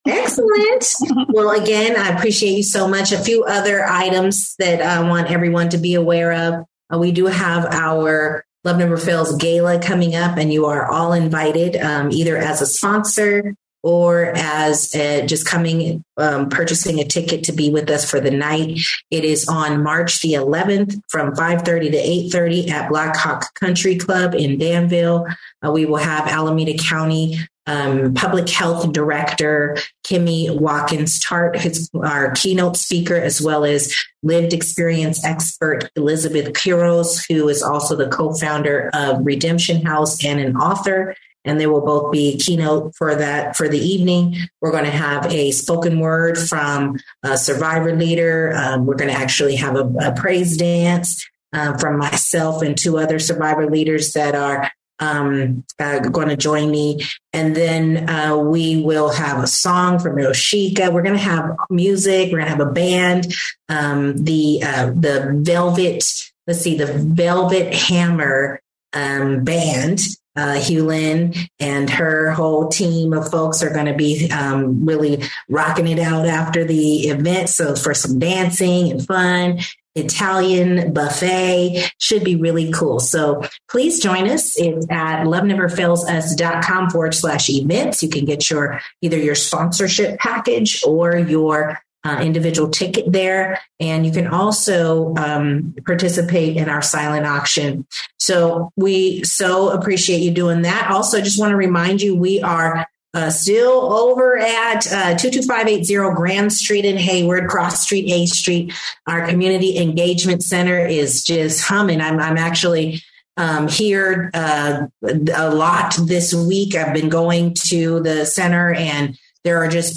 Excellent. 0.07 0.85
well, 1.29 1.51
again, 1.51 1.97
I 1.97 2.09
appreciate 2.09 2.51
you 2.53 2.63
so 2.63 2.87
much. 2.87 3.11
A 3.11 3.19
few 3.19 3.43
other 3.43 3.85
items 3.85 4.55
that 4.59 4.81
I 4.81 5.07
want 5.07 5.29
everyone 5.29 5.69
to 5.69 5.77
be 5.77 5.95
aware 5.95 6.33
of. 6.33 6.65
Uh, 6.93 6.97
we 6.97 7.11
do 7.11 7.25
have 7.25 7.65
our 7.65 8.45
Love 8.63 8.77
Never 8.77 8.97
Fails 8.97 9.35
Gala 9.37 9.79
coming 9.79 10.15
up, 10.15 10.37
and 10.37 10.51
you 10.51 10.65
are 10.65 10.89
all 10.89 11.13
invited 11.13 11.77
um, 11.77 12.11
either 12.11 12.37
as 12.37 12.61
a 12.61 12.65
sponsor 12.65 13.55
or 13.83 14.33
as 14.35 14.93
a, 14.95 15.25
just 15.25 15.45
coming, 15.45 16.03
um, 16.17 16.49
purchasing 16.49 16.99
a 16.99 17.05
ticket 17.05 17.43
to 17.45 17.51
be 17.51 17.69
with 17.69 17.89
us 17.89 18.09
for 18.09 18.19
the 18.19 18.31
night. 18.31 18.79
It 19.09 19.23
is 19.23 19.47
on 19.47 19.83
March 19.83 20.21
the 20.21 20.33
11th 20.33 20.99
from 21.09 21.33
5.30 21.33 21.91
to 21.91 22.37
8.30 22.37 22.69
at 22.69 22.89
Blackhawk 22.89 23.53
Country 23.53 23.97
Club 23.97 24.35
in 24.35 24.57
Danville. 24.57 25.25
Uh, 25.65 25.71
we 25.71 25.85
will 25.85 25.97
have 25.97 26.27
Alameda 26.27 26.77
County 26.77 27.37
um, 27.69 28.13
Public 28.15 28.49
Health 28.49 28.91
Director 28.91 29.77
Kimmy 30.03 30.49
Watkins 30.59 31.19
Tart, 31.19 31.55
who's 31.59 31.89
our 31.93 32.31
keynote 32.31 32.77
speaker, 32.77 33.15
as 33.15 33.41
well 33.41 33.63
as 33.63 33.93
lived 34.23 34.53
experience 34.53 35.23
expert 35.23 35.89
Elizabeth 35.95 36.53
Quiros, 36.53 37.23
who 37.29 37.47
is 37.47 37.61
also 37.61 37.95
the 37.95 38.09
co 38.09 38.33
founder 38.33 38.89
of 38.93 39.23
Redemption 39.23 39.85
House 39.85 40.23
and 40.25 40.39
an 40.39 40.57
author. 40.57 41.15
And 41.45 41.59
they 41.59 41.67
will 41.67 41.85
both 41.85 42.11
be 42.11 42.37
keynote 42.37 42.93
for 42.95 43.15
that 43.15 43.55
for 43.55 43.69
the 43.69 43.79
evening. 43.79 44.35
We're 44.61 44.71
going 44.71 44.85
to 44.85 44.91
have 44.91 45.25
a 45.31 45.51
spoken 45.51 45.99
word 45.99 46.37
from 46.37 46.97
a 47.23 47.37
survivor 47.37 47.95
leader. 47.95 48.53
Um, 48.55 48.85
we're 48.85 48.95
going 48.95 49.11
to 49.11 49.19
actually 49.19 49.55
have 49.55 49.75
a, 49.75 49.85
a 50.01 50.13
praise 50.13 50.57
dance 50.57 51.25
um, 51.53 51.77
from 51.77 51.97
myself 51.97 52.61
and 52.61 52.77
two 52.77 52.97
other 52.97 53.19
survivor 53.19 53.69
leaders 53.69 54.13
that 54.13 54.35
are 54.35 54.69
um, 54.99 55.63
uh, 55.79 55.99
going 55.99 56.27
to 56.27 56.37
join 56.37 56.69
me. 56.69 56.99
And 57.33 57.55
then 57.55 58.09
uh, 58.09 58.37
we 58.37 58.81
will 58.81 59.09
have 59.09 59.43
a 59.43 59.47
song 59.47 59.99
from 59.99 60.17
Yoshika. 60.17 60.91
We're 60.91 61.03
going 61.03 61.17
to 61.17 61.21
have 61.21 61.55
music. 61.69 62.31
We're 62.31 62.39
going 62.39 62.51
to 62.51 62.57
have 62.57 62.67
a 62.67 62.71
band. 62.71 63.33
Um, 63.69 64.23
the 64.23 64.61
uh, 64.63 64.87
the 64.87 65.31
Velvet, 65.41 66.03
let's 66.47 66.59
see, 66.59 66.77
the 66.77 66.87
Velvet 66.87 67.73
Hammer 67.73 68.61
um, 68.93 69.43
band. 69.43 69.99
Uh, 70.35 70.55
Hughlin 70.55 71.37
and 71.59 71.89
her 71.89 72.31
whole 72.31 72.69
team 72.69 73.13
of 73.13 73.29
folks 73.29 73.61
are 73.61 73.73
going 73.73 73.87
to 73.87 73.95
be 73.95 74.31
um, 74.31 74.85
really 74.85 75.23
rocking 75.49 75.87
it 75.87 75.99
out 75.99 76.27
after 76.27 76.63
the 76.63 77.07
event. 77.09 77.49
So 77.49 77.75
for 77.75 77.93
some 77.93 78.19
dancing 78.19 78.91
and 78.91 79.05
fun, 79.05 79.59
Italian 79.95 80.93
buffet. 80.93 81.91
Should 81.99 82.23
be 82.23 82.35
really 82.35 82.71
cool. 82.71 82.99
So 82.99 83.43
please 83.69 83.99
join 83.99 84.29
us. 84.29 84.53
It's 84.57 84.87
at 84.89 85.25
loveneverfailsus.com 85.25 86.89
forward 86.89 87.13
slash 87.13 87.49
events. 87.49 88.01
You 88.03 88.09
can 88.09 88.25
get 88.25 88.49
your 88.49 88.79
either 89.01 89.17
your 89.17 89.35
sponsorship 89.35 90.19
package 90.19 90.83
or 90.85 91.17
your 91.17 91.79
uh, 92.05 92.19
individual 92.21 92.69
ticket 92.69 93.11
there. 93.11 93.59
And 93.79 94.05
you 94.05 94.11
can 94.11 94.27
also 94.27 95.13
um, 95.15 95.75
participate 95.85 96.57
in 96.57 96.69
our 96.69 96.81
silent 96.81 97.25
auction. 97.25 97.85
So 98.17 98.71
we 98.75 99.23
so 99.23 99.69
appreciate 99.69 100.21
you 100.21 100.31
doing 100.31 100.61
that. 100.63 100.89
Also, 100.91 101.21
just 101.21 101.39
want 101.39 101.51
to 101.51 101.57
remind 101.57 102.01
you, 102.01 102.15
we 102.15 102.41
are 102.41 102.87
uh, 103.13 103.29
still 103.29 103.91
over 103.93 104.37
at 104.37 104.85
uh, 104.91 105.17
22580 105.17 106.15
Grand 106.15 106.53
Street 106.53 106.85
in 106.85 106.95
Hayward, 106.97 107.49
Cross 107.49 107.83
Street, 107.83 108.09
A 108.11 108.25
Street. 108.27 108.73
Our 109.07 109.27
community 109.27 109.77
engagement 109.77 110.43
center 110.43 110.85
is 110.85 111.23
just 111.23 111.63
humming. 111.63 112.01
I'm, 112.01 112.19
I'm 112.19 112.37
actually 112.37 113.01
um, 113.35 113.67
here 113.67 114.29
uh, 114.33 114.85
a 115.03 115.49
lot 115.49 115.95
this 116.05 116.33
week. 116.33 116.75
I've 116.75 116.93
been 116.93 117.09
going 117.09 117.55
to 117.69 117.99
the 118.01 118.25
center, 118.25 118.73
and 118.73 119.17
there 119.43 119.57
are 119.57 119.69
just 119.69 119.95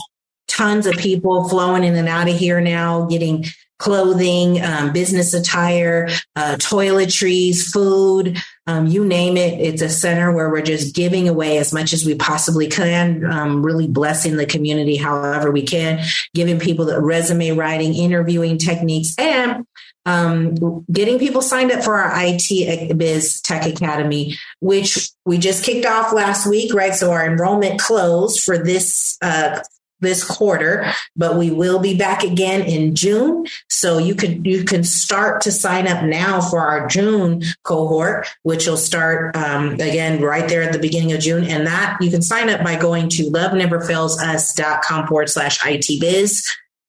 tons 0.62 0.86
of 0.86 0.94
people 0.94 1.48
flowing 1.48 1.82
in 1.82 1.96
and 1.96 2.08
out 2.08 2.28
of 2.28 2.36
here 2.36 2.60
now, 2.60 3.04
getting 3.06 3.44
clothing, 3.80 4.62
um, 4.62 4.92
business 4.92 5.34
attire, 5.34 6.08
uh, 6.36 6.54
toiletries, 6.60 7.62
food, 7.62 8.40
um, 8.68 8.86
you 8.86 9.04
name 9.04 9.36
it. 9.36 9.58
It's 9.58 9.82
a 9.82 9.88
center 9.88 10.30
where 10.32 10.48
we're 10.50 10.62
just 10.62 10.94
giving 10.94 11.28
away 11.28 11.58
as 11.58 11.72
much 11.72 11.92
as 11.92 12.06
we 12.06 12.14
possibly 12.14 12.68
can, 12.68 13.24
um, 13.24 13.66
really 13.66 13.88
blessing 13.88 14.36
the 14.36 14.46
community 14.46 14.96
however 14.96 15.50
we 15.50 15.62
can, 15.62 16.04
giving 16.32 16.60
people 16.60 16.84
the 16.84 17.00
resume 17.00 17.50
writing, 17.50 17.92
interviewing 17.92 18.56
techniques, 18.56 19.16
and 19.18 19.66
um, 20.06 20.84
getting 20.92 21.18
people 21.18 21.42
signed 21.42 21.72
up 21.72 21.82
for 21.82 21.96
our 21.96 22.12
IT 22.14 22.96
Biz 22.96 23.40
Tech 23.40 23.66
Academy, 23.66 24.36
which 24.60 25.10
we 25.24 25.38
just 25.38 25.64
kicked 25.64 25.86
off 25.86 26.12
last 26.12 26.46
week, 26.46 26.72
right? 26.72 26.94
So 26.94 27.10
our 27.10 27.26
enrollment 27.26 27.80
closed 27.80 28.44
for 28.44 28.58
this 28.58 29.18
uh, 29.22 29.60
this 30.03 30.22
quarter, 30.22 30.92
but 31.16 31.36
we 31.36 31.50
will 31.50 31.78
be 31.78 31.96
back 31.96 32.22
again 32.22 32.62
in 32.62 32.94
June. 32.94 33.46
So 33.70 33.98
you 33.98 34.14
could 34.14 34.46
you 34.46 34.64
can 34.64 34.84
start 34.84 35.40
to 35.42 35.53
sign 35.53 35.88
up 35.88 36.05
now 36.05 36.40
for 36.40 36.61
our 36.61 36.86
June 36.86 37.42
cohort, 37.62 38.28
which 38.42 38.66
will 38.66 38.76
start 38.76 39.34
um, 39.36 39.74
again 39.74 40.20
right 40.20 40.48
there 40.48 40.62
at 40.62 40.72
the 40.72 40.78
beginning 40.78 41.12
of 41.12 41.20
June. 41.20 41.44
And 41.44 41.66
that 41.66 41.96
you 42.00 42.11
can 42.11 42.22
sign 42.22 42.50
up 42.50 42.62
by 42.62 42.76
going 42.76 43.09
to 43.11 43.30
loveneverfailsus.com 43.30 45.07
forward 45.07 45.30
slash 45.30 45.59
itbiz. 45.61 46.44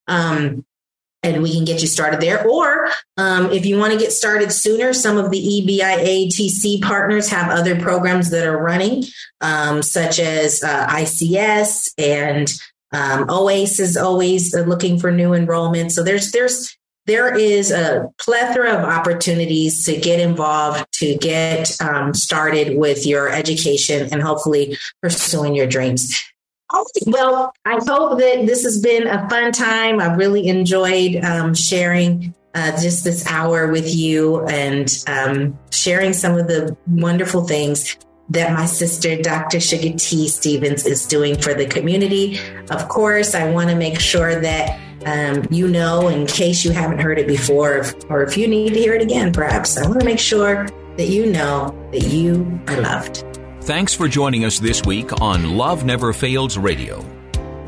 Um, 0.08 0.66
and 1.24 1.42
we 1.42 1.54
can 1.54 1.64
get 1.64 1.82
you 1.82 1.88
started 1.88 2.20
there. 2.20 2.46
Or 2.46 2.90
um, 3.18 3.52
if 3.52 3.66
you 3.66 3.80
want 3.80 3.94
to 3.94 4.00
get 4.00 4.12
started 4.12 4.52
sooner, 4.52 4.94
some 4.94 5.18
of 5.18 5.32
the 5.32 5.40
EBIATC 5.40 6.82
partners 6.82 7.30
have 7.30 7.50
other 7.50 7.80
programs 7.80 8.30
that 8.32 8.46
are 8.46 8.58
running, 8.58 9.06
um, 9.40 9.82
such 9.82 10.20
as 10.20 10.62
uh, 10.62 10.88
ICS 10.88 11.94
and 11.98 12.52
um, 12.94 13.26
OASE 13.30 13.80
is 13.80 13.98
always 13.98 14.54
looking 14.54 15.00
for 15.00 15.12
new 15.12 15.34
enrollment. 15.34 15.92
So 15.92 16.04
there's 16.04 16.32
there's 16.32 16.78
there 17.06 17.36
is 17.36 17.72
a 17.72 18.10
plethora 18.18 18.72
of 18.72 18.86
opportunities 18.86 19.84
to 19.86 19.98
get 19.98 20.22
involved, 20.22 20.86
to 20.94 21.18
get 21.18 21.76
um, 21.82 22.14
started 22.14 22.78
with 22.78 23.06
your 23.06 23.28
education, 23.30 24.08
and 24.12 24.22
hopefully 24.22 24.78
pursuing 25.02 25.54
your 25.54 25.68
dreams. 25.68 26.18
Well, 27.06 27.54
I 27.66 27.80
hope 27.86 28.20
that 28.20 28.46
this 28.46 28.64
has 28.64 28.80
been 28.80 29.08
a 29.08 29.30
fun 29.30 29.52
time. 29.52 30.00
I 30.00 30.16
really 30.16 30.48
enjoyed 30.48 31.24
um, 31.24 31.54
sharing 31.54 32.34
uh, 32.56 32.72
just 32.82 33.04
this 33.04 33.26
hour 33.28 33.68
with 33.68 33.94
you 33.94 34.46
and 34.48 35.04
um, 35.08 35.60
sharing 35.72 36.14
some 36.14 36.38
of 36.38 36.48
the 36.48 36.76
wonderful 36.88 37.46
things 37.46 37.98
that 38.30 38.54
my 38.54 38.66
sister, 38.66 39.22
Dr. 39.22 39.60
Sugar 39.60 39.98
T. 39.98 40.28
Stevens, 40.28 40.86
is 40.86 41.06
doing 41.06 41.40
for 41.40 41.54
the 41.54 41.66
community. 41.66 42.40
Of 42.70 42.88
course, 42.88 43.36
I 43.36 43.52
want 43.52 43.70
to 43.70 43.76
make 43.76 44.00
sure 44.00 44.40
that 44.40 44.80
um, 45.06 45.46
you 45.52 45.68
know, 45.68 46.08
in 46.08 46.26
case 46.26 46.64
you 46.64 46.72
haven't 46.72 47.00
heard 47.00 47.20
it 47.20 47.28
before, 47.28 47.86
or 48.10 48.24
if 48.24 48.38
you 48.38 48.48
need 48.48 48.74
to 48.74 48.80
hear 48.80 48.94
it 48.94 49.02
again, 49.02 49.34
perhaps, 49.34 49.78
I 49.78 49.86
want 49.88 50.00
to 50.00 50.06
make 50.06 50.20
sure 50.20 50.68
that 50.98 51.10
you 51.10 51.26
know 51.26 51.76
that 51.92 52.04
you 52.04 52.60
are 52.68 52.80
loved. 52.80 53.26
Thanks 53.62 53.94
for 53.94 54.08
joining 54.08 54.46
us 54.46 54.60
this 54.60 54.84
week 54.86 55.22
on 55.22 55.58
Love 55.58 55.86
Never 55.86 56.14
Fails 56.14 56.58
Radio. 56.58 57.13